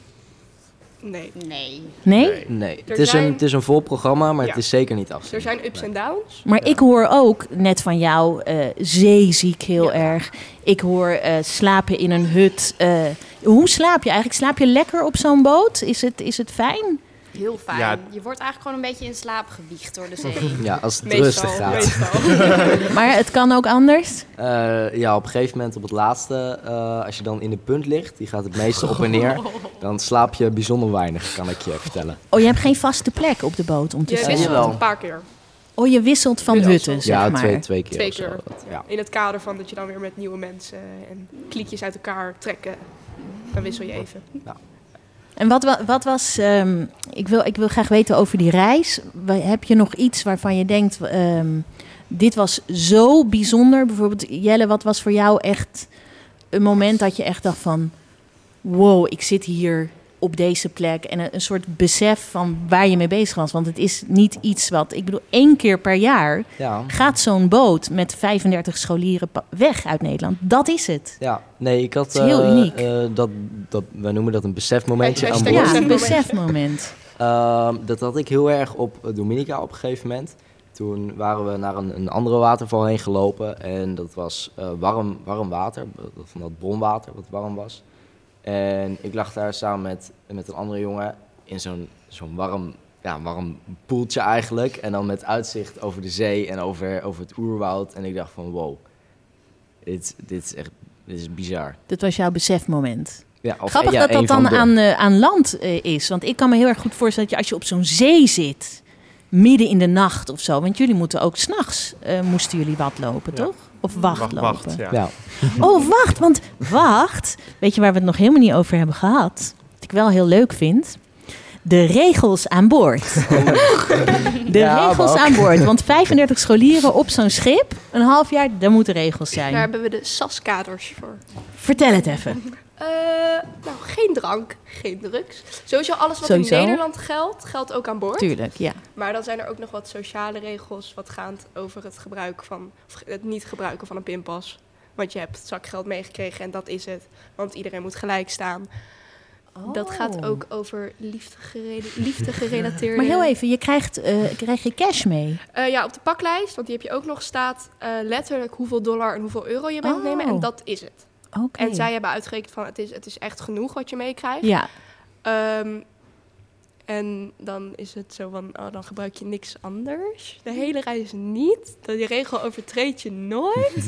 [1.02, 1.32] Nee.
[1.48, 1.82] Nee.
[2.04, 2.46] Nee?
[2.48, 4.52] Nee, het is, zijn- een, het is een vol programma, maar Ja.
[4.52, 5.32] het is zeker niet af.
[5.32, 6.42] Er zijn ups en downs.
[6.46, 9.94] Maar ik hoor ook net van jou eh, zeeziek heel Ja.
[9.94, 10.30] erg.
[10.64, 12.74] Ik hoor eh, slapen in een hut.
[12.78, 13.02] Eh,
[13.44, 14.40] hoe slaap je eigenlijk?
[14.40, 15.82] Slaap je lekker op zo'n boot?
[15.82, 17.00] Is het, is het fijn?
[17.32, 17.78] Heel fijn.
[17.78, 17.98] Ja.
[18.10, 20.52] Je wordt eigenlijk gewoon een beetje in slaap gewiegd door de zee.
[20.64, 21.24] Ja, als het Meestal.
[21.24, 21.74] rustig gaat.
[21.74, 22.94] meestal.
[22.98, 24.26] Maar het kan ook anders.
[24.36, 27.58] Eh, ja, op een gegeven moment op het laatste, eh, als je dan in de
[27.58, 29.40] punt ligt, die gaat het meeste op en neer,
[29.80, 32.18] dan slaap je bijzonder weinig, kan ik je vertellen.
[32.30, 34.36] Oh, je hebt geen vaste plek op de boot om te Je slapen.
[34.36, 34.72] wisselt jawel.
[34.72, 35.22] een paar keer.
[35.74, 37.00] Oh, je wisselt van Ja, hutten, zo.
[37.00, 37.42] zeg ja, maar.
[37.42, 37.92] twee, twee keer.
[37.92, 38.24] Twee zo.
[38.24, 38.40] keer.
[38.70, 38.84] Ja.
[38.88, 40.78] In het kader van dat je dan weer met nieuwe mensen
[41.10, 42.76] en kliekjes uit elkaar trekken.
[43.54, 44.22] Dan wissel je even.
[45.34, 49.00] En wat, wa- wat was, ehm, ik, wil, ik wil graag weten over die reis.
[49.28, 51.48] Heb je nog iets waarvan je denkt, ehm,
[52.08, 53.86] dit was zo bijzonder?
[53.86, 55.88] Bijvoorbeeld, Jelle, wat was voor jou echt
[56.50, 57.92] een moment dat je echt dacht van...
[58.62, 59.90] wow, ik zit hier
[60.22, 61.04] op deze plek.
[61.04, 63.52] En een, een soort besef van waar je mee bezig was.
[63.52, 64.94] Want het is niet iets wat...
[64.94, 66.84] Ik bedoel, één keer per jaar Ja.
[66.88, 70.38] gaat zo'n boot met 35 scholieren weg uit Nederland.
[70.40, 71.16] Dat is het.
[71.20, 72.06] ja, nee, ik had...
[72.06, 72.76] Het is heel eh, uniek.
[72.76, 73.30] eh, dat,
[73.70, 75.56] dat, wij noemen dat een besefmomentje aan boord.
[75.56, 76.94] Ja, een besefmoment.
[77.18, 80.36] Ehm, dat had ik heel erg op Dominica op een gegeven moment.
[80.72, 83.62] Toen waren we naar een, een andere waterval heen gelopen.
[83.62, 85.86] En dat was eh, warm, warm water.
[86.24, 87.84] Van dat bronwater wat warm was.
[88.42, 92.74] En ik lag daar samen met, met een andere jongen in zo'n zo'n warm,
[93.04, 94.76] ja, warm poeltje eigenlijk.
[94.76, 97.94] En dan met uitzicht over de zee en over, over het oerwoud.
[97.94, 98.76] En ik dacht van wow,
[99.84, 100.70] dit, dit is echt
[101.06, 101.76] dit is bizar.
[101.86, 103.26] Dat was jouw besefmoment.
[103.42, 106.10] Ja, of, Grappig ja, dat dat dan de- aan, eh, aan land eh, is.
[106.10, 108.28] Want ik kan me heel erg goed voorstellen dat je als je op zo'n zee
[108.28, 108.84] zit,
[109.30, 110.62] midden in de nacht of zo.
[110.62, 113.44] Want jullie moeten ook s'nachts, eh moesten jullie wat lopen, Ja.
[113.44, 113.56] toch?
[113.82, 114.52] Of wacht, Wacht, lopen.
[114.52, 114.90] wacht, ja.
[114.92, 115.10] Ja,
[115.68, 116.40] Oh, wacht, want
[116.70, 117.36] wacht.
[117.60, 119.54] Weet je waar we het nog helemaal niet over hebben gehad?
[119.74, 120.98] Wat ik wel heel leuk vind.
[121.62, 123.14] De regels aan boord.
[124.52, 125.64] De Ja, regels aan boord.
[125.64, 129.52] Want 35 scholieren op zo'n schip, een half jaar, daar moeten regels zijn.
[129.52, 131.18] Daar hebben we de SAS-kaders voor.
[131.56, 132.44] Vertel het even.
[132.82, 132.88] Eh,
[133.66, 135.44] nou, geen drank, geen drugs.
[135.66, 136.56] Sowieso alles wat Sowieso.
[136.56, 138.18] in Nederland geldt, geldt ook aan boord.
[138.18, 138.72] Tuurlijk, ja.
[138.94, 142.72] Maar dan zijn er ook nog wat sociale regels wat gaand over het gebruik van,
[142.88, 144.60] of het niet gebruiken van een pinpas.
[144.96, 147.08] Want je hebt zakgeld meegekregen en dat is het.
[147.36, 148.70] Want iedereen moet gelijk staan.
[149.74, 152.96] Dat gaat ook over liefde, gerela- liefde gerelateerde...
[152.96, 155.40] Maar heel even, je krijgt, eh, krijg je cash mee?
[155.52, 157.70] Eh, ja, op de paklijst, want die heb je ook nog, staat
[158.04, 160.26] letterlijk hoeveel dollar en hoeveel euro je mee moet nemen.
[160.26, 160.32] Oh.
[160.32, 161.10] En dat is het.
[161.40, 161.64] Oké.
[161.64, 164.46] En zij hebben uitgerekend van het is, het is echt genoeg wat je meekrijgt.
[164.46, 164.68] Ja,
[165.22, 165.80] Ehm,
[166.98, 170.40] en dan is het zo van, oh, dan gebruik je niks anders.
[170.44, 171.76] De hele reis niet.
[171.82, 173.86] Dat die regel overtreed je nooit.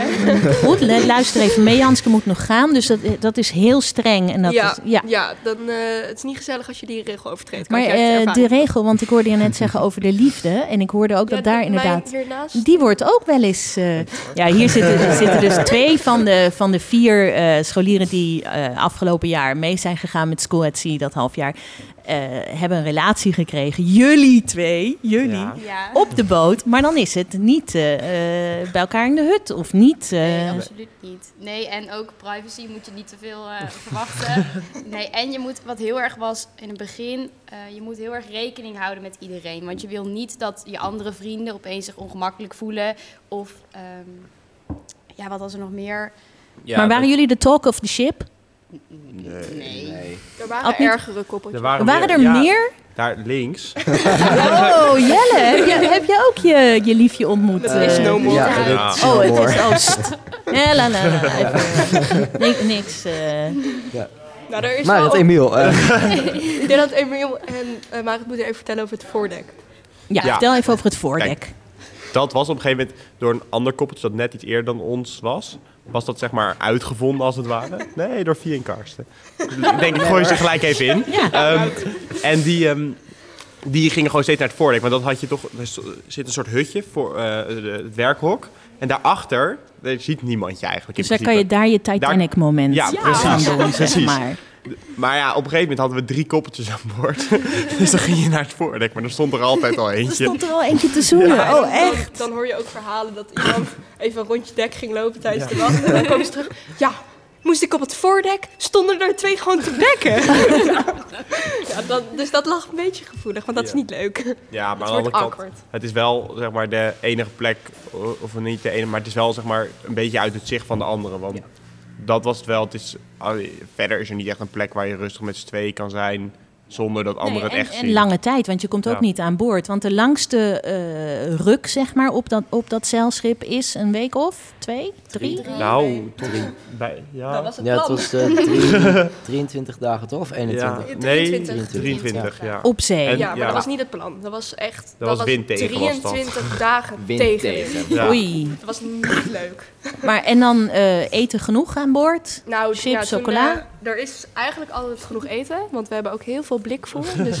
[0.64, 0.80] goed.
[0.80, 1.76] lu- Luister even mee.
[1.76, 2.72] Janske moet nog gaan.
[2.72, 4.32] Dus dat, dat is heel streng.
[4.32, 5.02] En dat ja, is, ja.
[5.06, 5.34] ja.
[5.42, 5.74] dan uh,
[6.06, 7.66] het is niet gezellig als je die regel overtreedt.
[7.68, 10.48] kan Maar uh, de regel, want ik hoorde je net zeggen over de liefde.
[10.48, 12.10] En ik hoorde ook Ja, dat daar de- inderdaad...
[12.10, 12.64] hiernaast.
[12.64, 13.76] Die wordt ook wel eens.
[13.76, 13.98] Uh,
[14.34, 18.82] ja, hier zitten, zitten dus twee van de, van de vier uh, scholieren die uh,
[18.82, 21.54] afgelopen jaar mee zijn gegaan met School at Sea, dat half jaar.
[22.08, 22.12] Uh,
[22.60, 23.84] hebben een relatie gekregen.
[23.84, 25.54] Jullie twee, jullie, Ja.
[25.64, 25.90] Ja.
[25.92, 26.64] op de boot.
[26.64, 30.08] Maar dan is het niet uh, bij elkaar in de hut of niet.
[30.10, 31.32] Nee, absoluut niet.
[31.38, 34.46] Nee, en ook privacy moet je niet te veel uh, verwachten.
[34.94, 38.14] nee, en je moet, wat heel erg was in het begin, uh, je moet heel
[38.14, 39.64] erg rekening houden met iedereen.
[39.64, 42.94] Want je wil niet dat je andere vrienden opeens zich ongemakkelijk voelen.
[43.28, 44.26] Of, um,
[45.14, 46.12] ja, wat was er nog meer?
[46.62, 47.10] Ja, maar waren dat...
[47.10, 48.24] jullie de talk of the ship?
[48.68, 49.44] Nee.
[49.52, 50.18] nee.
[50.40, 51.52] Er waren ergere koppeltjes.
[51.62, 52.70] Er waren, waren meer, er ja, meer?
[52.94, 53.72] Daar links.
[54.76, 57.62] oh, Jelle, heb je, heb je ook je, je liefje ontmoet?
[57.62, 58.34] Dat is no more.
[58.34, 58.86] Ja, Ja.
[58.86, 59.52] dat is Oh, no het more.
[59.54, 60.10] is oost.
[60.52, 61.22] Ja, la, la, la.
[61.38, 62.62] Even, niks.
[62.62, 63.12] niks uh...
[64.48, 65.58] Nou, er is Maar wel het Emiel.
[65.58, 66.14] Uh.
[66.62, 69.44] Ik denk dat Emiel en uh, Marit moeten even vertellen over het voordek.
[70.06, 70.30] Ja, Ja.
[70.30, 71.26] vertel even over het voordek.
[71.26, 71.52] Kijk.
[72.12, 74.80] Dat was op een gegeven moment door een ander koppeltje dat net iets eerder dan
[74.80, 75.58] ons was.
[75.90, 77.86] Was dat zeg maar uitgevonden als het ware?
[77.94, 79.06] Nee, door Vie en Karsten.
[79.72, 81.04] ik denk, ik gooi ze gelijk even in.
[81.34, 81.70] Um,
[82.22, 82.96] en die, um,
[83.64, 84.80] die gingen gewoon steeds naar het voordek.
[84.80, 85.66] Want dat had je toch, er
[86.06, 88.48] zit een soort hutje voor uh, het werkhok.
[88.78, 90.98] En daarachter, daar ziet niemand je eigenlijk.
[90.98, 93.24] Dus daar kan je daar je Titanic-moment ja, ja, precies.
[93.24, 94.04] aan doen, zeg precies.
[94.04, 94.36] maar.
[94.94, 97.28] Maar ja, op een gegeven moment hadden we drie koppeltjes aan boord.
[97.78, 100.24] dus dan ging je naar het voordek, maar er stond er altijd al Er eentje.
[100.24, 101.34] stond er al eentje te zoenen.
[101.36, 102.18] Ja, oh, dan, echt?
[102.18, 105.48] Dan, dan hoor je ook verhalen dat iemand even een rondje dek ging lopen tijdens
[105.52, 105.84] de wacht.
[105.84, 106.48] En dan komen ze terug.
[106.78, 106.92] Ja,
[107.42, 110.34] moest ik op het voordek, stonden er twee gewoon te dekken.
[111.74, 114.34] ja, dat, dus dat lag een beetje gevoelig, want dat is niet leuk.
[114.50, 115.52] Ja, maar Het aan de wordt andere kant, awkward.
[115.70, 117.56] het is wel zeg maar de enige plek,
[118.20, 120.66] of niet de enige, maar het is wel zeg maar een beetje uit het zicht
[120.66, 121.20] van de anderen.
[121.20, 121.38] Want
[122.04, 122.64] dat was het wel.
[122.64, 125.46] Het is, allee, verder is er niet echt een plek waar je rustig met z'n
[125.46, 126.34] tweeën kan zijn,
[126.66, 127.88] zonder dat anderen Nee, het echt en, zien.
[127.88, 129.00] en lange tijd, want je komt ook Ja.
[129.00, 129.66] niet aan boord.
[129.66, 134.14] Want de langste eh, ruk, zeg maar, op dat, op dat zeilschip is een week
[134.14, 135.40] of twee, drie?
[135.58, 136.28] Nou, tot
[136.78, 137.32] bij, ja.
[137.32, 137.96] Dat was het Ja, het plan.
[137.96, 140.20] was eh, drie- 23 dagen toch?
[140.20, 140.36] Of ja.
[140.36, 140.86] 21?
[140.98, 141.68] Nee, 23.
[141.68, 142.58] 23, ja.
[142.62, 143.06] Op zee.
[143.06, 143.44] En- Ja, maar ja.
[143.44, 144.14] dat was niet het plan.
[144.22, 144.94] Dat was echt...
[144.98, 146.12] Dat was wind tegen, was dat.
[146.12, 147.40] 23 dagen Wind tegen.
[147.40, 147.94] tegen.
[147.94, 148.08] Ja.
[148.08, 148.48] Oei.
[148.58, 149.72] Dat was niet leuk.
[150.02, 152.42] Maar, en dan eh, eten genoeg aan boord?
[152.46, 153.54] Nou, Chips, ja, toen, chocola?
[153.82, 157.04] eh, er is eigenlijk altijd genoeg eten, want we hebben ook heel veel blikvoer.
[157.16, 157.38] Dus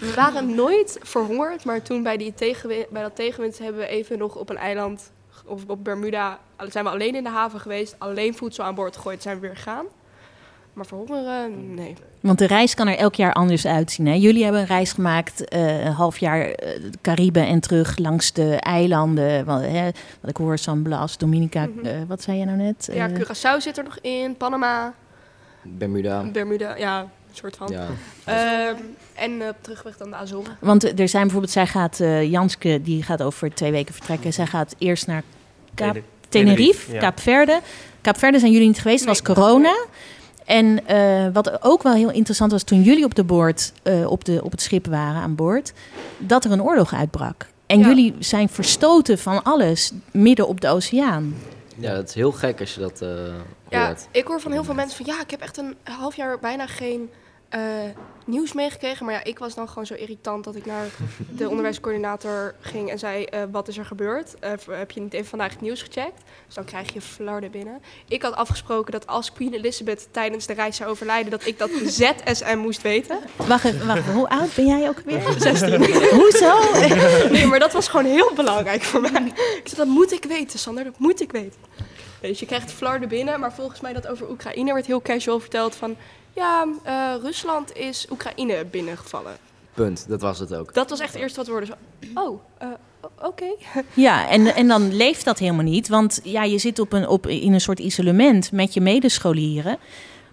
[0.00, 4.18] we waren nooit verhongerd, maar toen bij, die tegenwind, bij dat tegenwind hebben we even
[4.18, 5.10] nog op een eiland,
[5.46, 6.38] of op Bermuda,
[6.68, 9.56] zijn we alleen in de haven geweest, alleen voedsel aan boord gegooid, zijn we weer
[9.56, 9.84] gegaan.
[10.72, 11.94] Maar verhongeren, nee.
[12.20, 14.06] Want de reis kan er elk jaar anders uitzien.
[14.06, 14.12] Hè?
[14.12, 18.56] Jullie hebben een reis gemaakt, eh, een half jaar eh, Cariben en terug langs de
[18.56, 19.44] eilanden.
[19.44, 19.84] Wat, hè,
[20.20, 21.86] wat ik hoor, San Blas, Dominica, Mhm.
[21.86, 22.88] eh, wat zei je nou net?
[22.92, 24.94] Ja, Curaçao zit er nog in, Panama,
[25.62, 26.22] Bermuda.
[26.32, 27.68] Bermuda, ja, een soort van.
[27.72, 27.86] Ja.
[28.24, 28.74] Ehm,
[29.14, 30.56] en op terugweg dan de Azoren.
[30.60, 34.32] Want er zijn bijvoorbeeld, zij gaat, eh, Janske, die gaat over twee weken vertrekken.
[34.32, 35.22] Zij gaat eerst naar
[35.76, 36.98] Kaap, Tene- Tenerife, ja.
[37.00, 37.60] Kaapverde.
[38.00, 39.36] Kaapverde zijn jullie niet geweest, dat was Nee.
[39.36, 39.76] corona.
[40.44, 44.24] En eh, wat ook wel heel interessant was toen jullie op, de boord, eh, op,
[44.24, 45.72] de, op het schip waren aan boord,
[46.18, 47.46] dat er een oorlog uitbrak.
[47.66, 47.86] En Ja.
[47.86, 51.34] jullie zijn verstoten van alles midden op de oceaan.
[51.78, 53.08] ja, dat is heel gek als je dat eh
[53.68, 54.08] Ja, hoort.
[54.10, 56.66] ik hoor van heel veel mensen van ja, ik heb echt een half jaar bijna
[56.66, 57.10] geen
[57.48, 57.60] eh,
[58.26, 59.04] nieuws meegekregen.
[59.04, 60.86] Maar ja, ik was dan gewoon zo irritant dat ik naar
[61.30, 64.38] de onderwijscoördinator ging en zei: eh, Wat is er gebeurd?
[64.38, 66.22] Eh, heb je niet even vandaag het nieuws gecheckt?
[66.46, 67.82] Dus dan krijg je flarden binnen.
[68.08, 71.70] Ik had afgesproken dat als Queen Elizabeth tijdens de reis zou overlijden, dat ik dat
[71.98, 73.18] ZSM moest weten.
[73.36, 75.22] Wacht even, wacht, hoe oud ben jij ook weer?
[75.38, 75.84] 16.
[76.10, 76.58] Hoezo?
[77.30, 79.32] Nee, maar dat was gewoon heel belangrijk voor mij.
[79.36, 81.60] Ik zei, dat moet ik weten, Sander, dat moet ik weten.
[82.20, 85.74] Dus je krijgt flarden binnen, maar volgens mij dat over Oekraïne werd heel casual verteld
[85.74, 85.96] van...
[86.36, 89.36] Ja, eh, Rusland is Oekraïne binnengevallen.
[89.74, 90.74] Punt, dat was het ook.
[90.74, 91.76] Dat was echt het eerste wat we hoorden.
[92.14, 92.68] Zo, oh, eh,
[93.22, 93.54] oké.
[93.94, 95.88] Ja, en, en dan leeft dat helemaal niet.
[95.88, 99.78] Want ja, je zit op een, op, in een soort isolement met je medescholieren.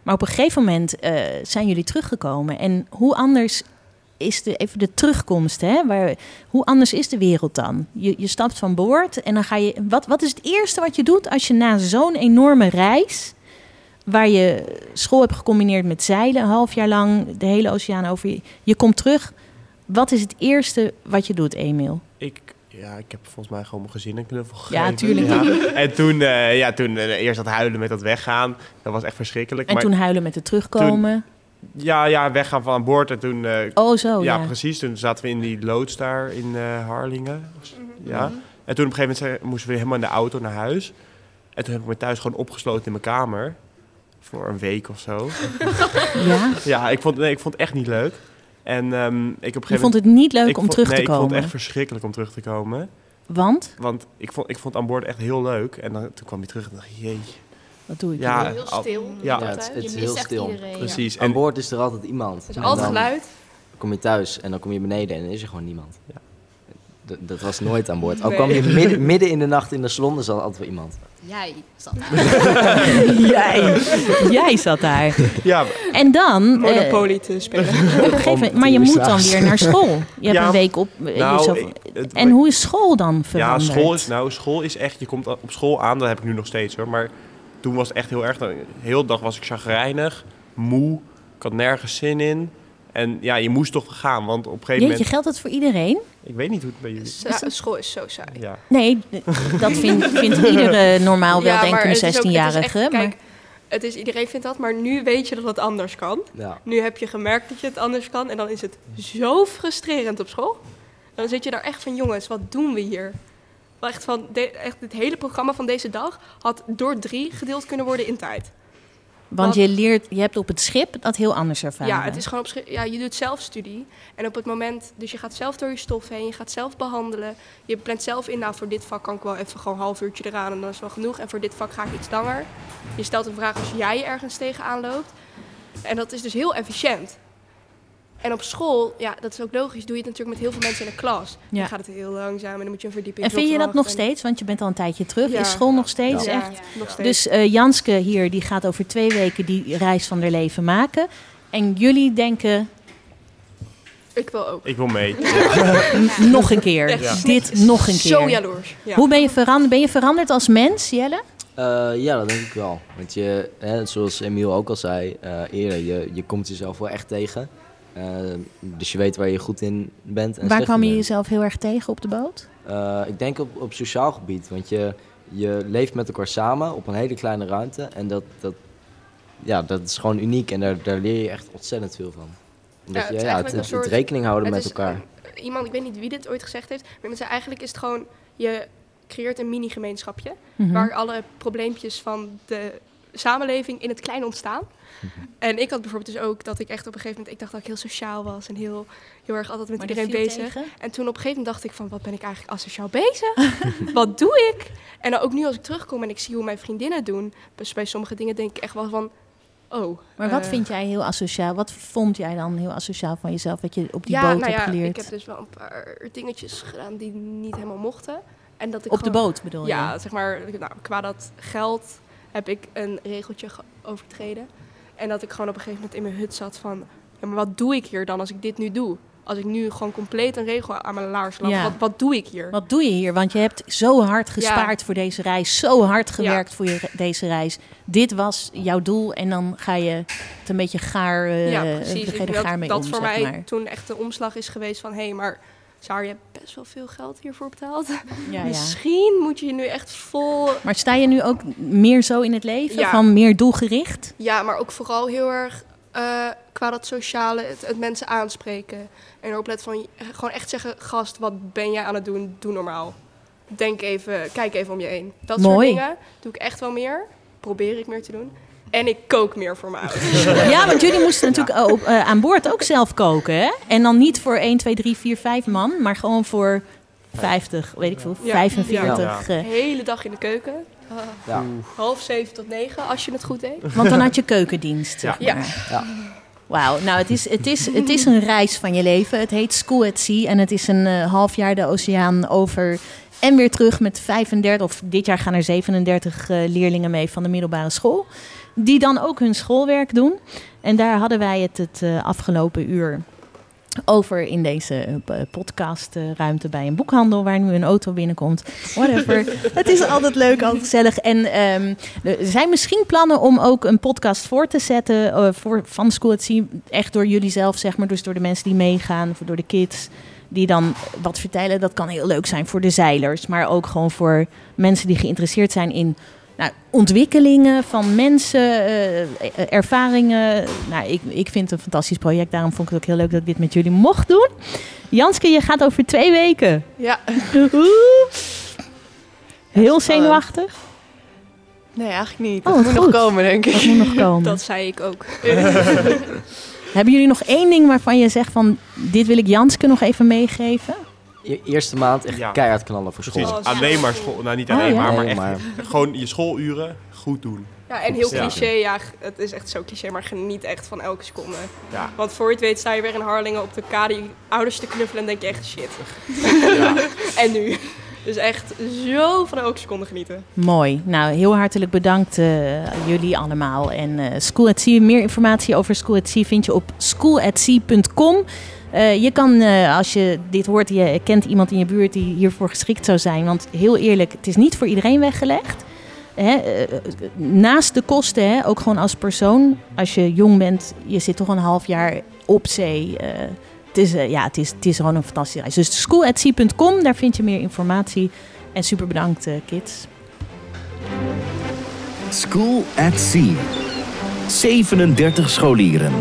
[0.03, 2.59] Maar op een gegeven moment eh, zijn jullie teruggekomen.
[2.59, 3.63] En hoe anders
[4.17, 5.61] is de, even de terugkomst?
[5.61, 5.85] Hè?
[5.85, 6.15] Waar,
[6.47, 7.87] hoe anders is de wereld dan?
[7.91, 9.73] Je, je stapt van boord en dan ga je.
[9.89, 13.33] Wat, wat is het eerste wat je doet als je na zo'n enorme reis
[14.03, 18.29] waar je school hebt gecombineerd met zeilen, een half jaar lang de hele oceaan over.
[18.29, 19.33] Je, je komt terug.
[19.85, 22.01] Wat is het eerste wat je doet, Emiel?
[22.17, 25.27] Ik, ja, ik heb volgens mij gewoon mijn gezin een knuffel Ja, tuurlijk.
[25.27, 25.73] Ja.
[25.73, 28.57] En toen, eh, ja, toen eh, eerst dat huilen met dat weggaan.
[28.81, 29.67] Dat was echt verschrikkelijk.
[29.67, 31.25] En maar, toen huilen met het terugkomen.
[31.71, 33.11] Ja, ja, weggaan van aan boord.
[33.11, 34.45] En toen, eh, oh, zo ja, ja.
[34.45, 34.79] precies.
[34.79, 37.51] Toen zaten we in die loods daar in eh, Harlingen.
[38.03, 38.31] Ja.
[38.65, 40.93] En toen op een gegeven moment zei- moesten we helemaal in de auto naar huis.
[41.53, 43.55] En toen heb ik me thuis gewoon opgesloten in mijn kamer.
[44.29, 45.29] Voor een week of zo.
[46.25, 46.51] ja.
[46.63, 48.13] ja, ik vond, nee, ik vond het echt niet leuk.
[48.63, 51.01] En ehm, ik op een Je vond het niet leuk om vond- terug nee, te
[51.01, 51.33] ik vond komen.
[51.35, 52.89] het echt verschrikkelijk om terug te komen.
[53.25, 53.73] Want?
[53.77, 55.75] Want ik vond, ik vond aan boord echt heel leuk.
[55.75, 57.19] En dan, toen kwam hij terug en dacht jee.
[57.85, 58.51] Wat doe ik Ja?
[58.51, 59.11] Heel stil.
[59.21, 60.49] Ja, Ja, het, het is heel stil.
[60.49, 60.77] iedereen.
[60.77, 61.19] precies.
[61.19, 62.43] Aan En, boord is er altijd iemand.
[62.43, 63.23] Er is altijd dan geluid.
[63.77, 65.97] kom je thuis en dan kom je beneden en dan is er gewoon niemand.
[66.05, 67.17] Ja.
[67.19, 68.21] Dat was nooit aan boord.
[68.21, 68.37] Al Nee.
[68.37, 70.97] kwam je midden, midden in de nacht in de salon, er zat altijd wel iemand.
[71.25, 72.89] Jij zat daar.
[73.35, 73.77] Jij,
[74.29, 75.15] jij zat daar.
[75.43, 77.65] ja, En dan, eh, Monopoly te spelen.
[77.69, 80.01] op een gegeven moment, maar je moet dan weer naar school.
[80.19, 80.45] Je hebt Ja.
[80.45, 80.87] een week op.
[81.05, 83.71] eh, nou, jezelf- ik- het- en hoe is school dan Ja, veranderd?
[83.71, 86.33] school is, nou, school is echt, je komt op school aan, dat heb ik nu
[86.33, 86.87] nog steeds hoor.
[86.89, 87.09] Maar
[87.59, 90.93] toen was het echt heel erg, de hele dag was ik chagrijnig, moe,
[91.37, 92.49] ik had nergens zin in.
[92.93, 95.49] En ja, je moest toch gaan, want op een gegeven Jeetje, moment, geldt dat voor
[95.49, 95.97] iedereen?
[96.23, 98.39] ik weet niet hoe het bij jullie Sa- school is zo saai.
[98.39, 98.99] Ja, Nee,
[99.59, 102.59] dat vindt, vindt iedere normaal Ja, maar weldenkende het is ook- het is 16-jarige.
[102.59, 103.15] echt- maar Kijk,
[103.67, 106.19] het is, iedereen vindt dat, maar nu weet je dat het anders kan.
[106.33, 106.59] Ja.
[106.63, 110.19] Nu heb je gemerkt dat je het anders kan en dan is het zo frustrerend
[110.19, 110.57] op school.
[111.15, 113.11] Dan zit je daar echt van, jongens, wat doen we hier?
[113.79, 117.85] Echt van, de, echt het hele programma van deze dag had door drie gedeeld kunnen
[117.85, 118.51] worden in tijd.
[119.35, 121.95] Want je leert, je hebt op het schip dat heel anders ervaren.
[121.95, 123.85] Ja, het is gewoon op ja, je doet zelf studie.
[124.15, 126.77] En op het moment, dus je gaat zelf door je stof heen, je gaat zelf
[126.77, 127.35] behandelen.
[127.65, 130.01] Je plant zelf in, nou voor dit vak kan ik wel even gewoon een half
[130.01, 131.19] uurtje eraan en dan is wel genoeg.
[131.19, 132.45] En voor dit vak ga ik iets langer.
[132.95, 135.13] Je stelt een vraag als jij ergens tegenaan loopt.
[135.81, 137.17] En dat is dus heel efficiënt.
[138.23, 140.69] En op school, ja, dat is ook logisch, doe je het natuurlijk met heel veel
[140.69, 141.37] mensen in de klas.
[141.49, 141.59] Ja.
[141.59, 143.73] Dan gaat het heel langzaam en dan moet je een verdieping En vind je dat
[143.73, 144.21] nog steeds?
[144.21, 145.31] Want je bent al een tijdje terug.
[145.31, 145.39] Ja.
[145.39, 146.59] Is school nog steeds Ja, echt?
[146.79, 147.07] nog steeds.
[147.07, 151.07] Dus eh, Janske hier, die gaat over twee weken die reis van haar leven maken.
[151.49, 152.69] En jullie denken,
[154.13, 154.65] ik wil ook.
[154.65, 155.15] ik wil mee.
[156.37, 157.17] nog een keer.
[157.23, 158.11] Dit nog een keer.
[158.11, 158.75] Zo jaloers.
[158.83, 158.95] Ja.
[158.95, 159.69] Hoe ben je veranderd?
[159.69, 161.21] Ben je veranderd als mens, Jelle?
[161.53, 162.81] Eh, ja, dat denk ik wel.
[162.95, 166.89] Want je, hè, zoals Emiel ook al zei eh, eerder, je, je komt jezelf wel
[166.89, 167.49] echt tegen.
[167.93, 168.03] Eh,
[168.59, 170.37] dus je weet waar je goed in bent.
[170.37, 172.47] En Waar kwam je jezelf heel erg tegen op de boot?
[172.65, 174.93] Eh, ik denk op, op sociaal gebied, want je,
[175.29, 177.83] je leeft met elkaar samen op een hele kleine ruimte.
[177.83, 178.53] En dat, dat,
[179.39, 182.27] ja, dat is gewoon uniek en daar, daar leer je echt ontzettend veel van.
[182.87, 185.01] Omdat Ja, je ja, het, rekening houden Het met is, elkaar.
[185.35, 188.05] iemand, ik weet niet wie dit ooit gezegd heeft, maar zei eigenlijk is het gewoon,
[188.35, 188.67] je
[189.07, 190.33] creëert een mini-gemeenschapje.
[190.55, 190.71] Mhm.
[190.71, 192.71] Waar alle probleempjes van de
[193.13, 194.61] samenleving in het klein ontstaan.
[195.39, 197.51] En ik had bijvoorbeeld dus ook dat ik echt op een gegeven moment, ik dacht
[197.51, 198.85] dat ik heel sociaal was en heel,
[199.25, 200.53] heel erg altijd met Maar iedereen bezig.
[200.53, 200.63] tegen?
[200.79, 203.35] En toen op een gegeven moment dacht ik van, wat ben ik eigenlijk asociaal bezig?
[203.93, 204.71] wat doe ik?
[204.99, 207.33] En dan ook nu als ik terugkom en ik zie hoe mijn vriendinnen het doen,
[207.55, 209.11] dus bij sommige dingen denk ik echt wel van,
[209.69, 209.99] oh.
[210.15, 211.53] Maar wat eh, vind jij heel asociaal?
[211.53, 213.59] Wat vond jij dan heel asociaal van jezelf?
[213.59, 214.97] Dat je op die ja, boot nou hebt ja, geleerd?
[214.97, 218.21] ik heb dus wel een paar dingetjes gedaan die niet helemaal mochten.
[218.57, 219.67] En dat ik Op de boot bedoel je?
[219.67, 222.01] Ja, zeg maar, nou, qua dat geld
[222.33, 224.47] heb ik een regeltje ge- overtreden.
[224.95, 226.83] En dat ik gewoon op een gegeven moment in mijn hut zat van...
[227.21, 228.97] Ja, maar wat doe ik hier dan als ik dit nu doe?
[229.23, 231.63] Als ik nu gewoon compleet een regel aan mijn laars lap, Ja.
[231.63, 232.49] wat, wat doe ik hier?
[232.51, 233.13] Wat doe je hier?
[233.13, 235.57] Want je hebt zo hard gespaard voor deze reis.
[235.59, 237.57] Zo hard gewerkt voor je, deze reis.
[237.85, 239.13] Dit was jouw doel.
[239.13, 239.89] En dan ga je
[240.39, 242.03] het een beetje gaar, eh ja, ga precies.
[242.11, 243.43] Ik gaar dat mee dat om, voor zeg mij maar.
[243.43, 244.93] toen echt de omslag is geweest van...
[244.93, 245.39] Hé, hey, maar
[245.83, 247.87] Saar, je hebt best wel veel geld hiervoor betaald.
[247.87, 248.01] Ja,
[248.37, 248.43] ja.
[248.43, 252.33] Misschien moet je je nu echt vol Maar sta je nu ook meer zo in
[252.33, 252.79] het leven?
[252.79, 252.89] Ja.
[252.89, 254.13] Van meer doelgericht?
[254.15, 258.89] Ja, maar ook vooral heel erg eh, qua dat sociale, het, het mensen aanspreken.
[259.19, 262.35] En erop letten van, eh, gewoon echt zeggen, gast, wat ben jij aan het doen?
[262.39, 262.93] Doe normaal.
[263.47, 265.13] Denk even, kijk even om je heen.
[265.19, 265.67] Dat Mooi.
[265.67, 267.05] soort dingen doe ik echt wel meer.
[267.39, 268.31] Probeer ik meer te doen.
[268.73, 270.23] En ik kook meer voor mijn ouders.
[270.55, 273.51] Ja, want jullie moesten natuurlijk ook, eh, aan boord ook zelf koken, hè?
[273.67, 276.61] En dan niet voor 1, 2, 3, 4, 5 man, maar gewoon voor
[277.15, 278.31] 50, weet ik veel, Ja.
[278.31, 278.97] 45.
[278.97, 279.23] Ja.
[279.27, 280.53] De eh, hele dag in de keuken.
[280.89, 280.97] Ah,
[281.27, 281.43] Ja.
[281.75, 283.73] half zeven tot negen, als je het goed deed.
[283.73, 284.99] Want dan had je keukendienst.
[284.99, 285.33] Zeg Ja.
[285.33, 285.67] maar.
[285.69, 285.83] Ja.
[286.47, 289.19] Wauw, nou het is, het, is, het is een reis van je leven.
[289.19, 292.79] Het heet School at Sea en het is een eh, half jaar de oceaan over
[293.19, 297.23] en weer terug met 35, of dit jaar gaan er 37 eh, leerlingen mee van
[297.23, 298.05] de middelbare school.
[298.53, 300.13] Die dan ook hun schoolwerk doen.
[300.61, 303.01] En daar hadden wij het het eh, afgelopen uur
[303.85, 308.43] over in deze eh, podcastruimte bij een boekhandel waar nu een auto binnenkomt.
[308.75, 309.25] Whatever.
[309.53, 310.97] het is altijd leuk, altijd gezellig.
[310.97, 311.73] En ehm,
[312.03, 316.11] er zijn misschien plannen om ook een podcast voor te zetten eh, voor, van School
[316.11, 316.43] at Sea.
[316.69, 317.87] Echt door jullie zelf, zeg maar.
[317.87, 319.87] Dus door de mensen die meegaan, of door de kids.
[320.27, 321.59] Die dan wat vertellen.
[321.59, 323.27] Dat kan heel leuk zijn voor de zeilers.
[323.27, 324.25] Maar ook gewoon voor
[324.55, 325.95] mensen die geïnteresseerd zijn in
[326.43, 330.45] nou, ontwikkelingen van mensen, eh, ervaringen.
[330.69, 332.31] Nou, ik, ik vind het een fantastisch project.
[332.31, 334.29] Daarom vond ik het ook heel leuk dat ik dit met jullie mocht doen.
[334.89, 336.63] Janske, je gaat over twee weken.
[336.75, 336.99] Ja.
[339.51, 340.55] Heel zenuwachtig.
[341.73, 342.45] Nee, eigenlijk niet.
[342.45, 342.91] Oh, dat wat moet goed.
[342.91, 343.53] nog komen, denk ik.
[343.53, 344.23] Dat moet nog komen.
[344.31, 345.05] Dat zei ik ook.
[346.73, 348.57] Hebben jullie nog één ding waarvan je zegt van...
[348.73, 350.75] dit wil ik Janske nog even meegeven?
[351.23, 352.31] E- eerste maand echt Ja.
[352.31, 353.39] keihard knallen voor Precies, school.
[353.39, 354.21] Oh, alleen maar school.
[354.23, 354.81] Nou, niet Oh, alleen ja?
[354.81, 357.45] maar, maar echt maar- gewoon je schooluren goed doen.
[357.69, 358.45] Ja, en heel cliché.
[358.45, 361.35] Ja, het is echt zo cliché, maar geniet echt van elke seconde.
[361.71, 361.89] Ja.
[361.95, 364.57] Want voor je het weet sta je weer in Harlingen op de kade je ouders
[364.59, 365.69] te knuffelen en denk je echt shit.
[366.57, 366.75] Ja.
[367.23, 367.57] En nu.
[368.03, 368.53] Dus echt
[368.85, 370.23] zo van elke seconde genieten.
[370.33, 370.81] Mooi.
[370.85, 373.71] Nou, heel hartelijk bedankt eh, jullie allemaal.
[373.71, 378.15] En eh School at Sea, meer informatie over School at Sea vind je op schoolatsea.com.
[378.71, 379.41] Eh, je kan,
[379.77, 383.25] als je dit hoort, je kent iemand in je buurt die hiervoor geschikt zou zijn.
[383.25, 385.63] Want heel eerlijk, het is niet voor iedereen weggelegd.
[386.13, 386.37] Hè,
[387.15, 389.59] naast de kosten, hè, ook gewoon als persoon.
[389.75, 392.97] Als je jong bent, je zit toch een half jaar op zee.
[393.73, 395.55] Het, is, eh, ja, het, is, het is gewoon een fantastische reis.
[395.55, 398.11] Dus schoolatsea.com, daar vind je meer informatie.
[398.53, 399.87] En super bedankt, eh, kids.
[402.09, 403.31] School at Sea.
[404.27, 405.93] 37 scholieren.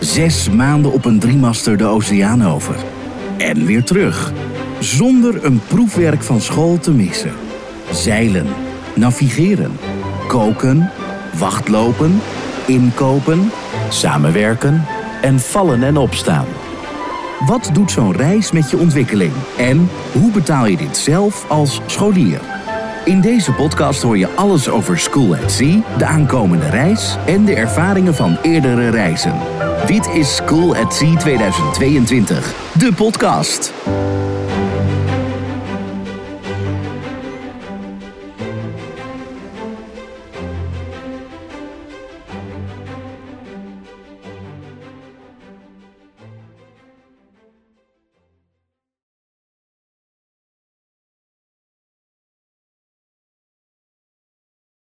[0.00, 2.76] Zes maanden op een driemaster de oceaan over.
[3.38, 4.32] En weer terug.
[4.78, 7.32] Zonder een proefwerk van school te missen.
[7.92, 8.46] Zeilen,
[8.94, 9.72] navigeren,
[10.28, 10.90] koken,
[11.38, 12.20] wachtlopen,
[12.66, 13.50] inkopen,
[13.88, 14.84] samenwerken
[15.22, 16.46] en vallen en opstaan.
[17.46, 19.32] Wat doet zo'n reis met je ontwikkeling?
[19.56, 22.40] En hoe betaal je dit zelf als scholier?
[23.04, 27.54] In deze podcast hoor je alles over School at Sea, de aankomende reis en de
[27.54, 29.34] ervaringen van eerdere reizen.
[29.86, 33.72] Dit is School at Sea 2022, de podcast.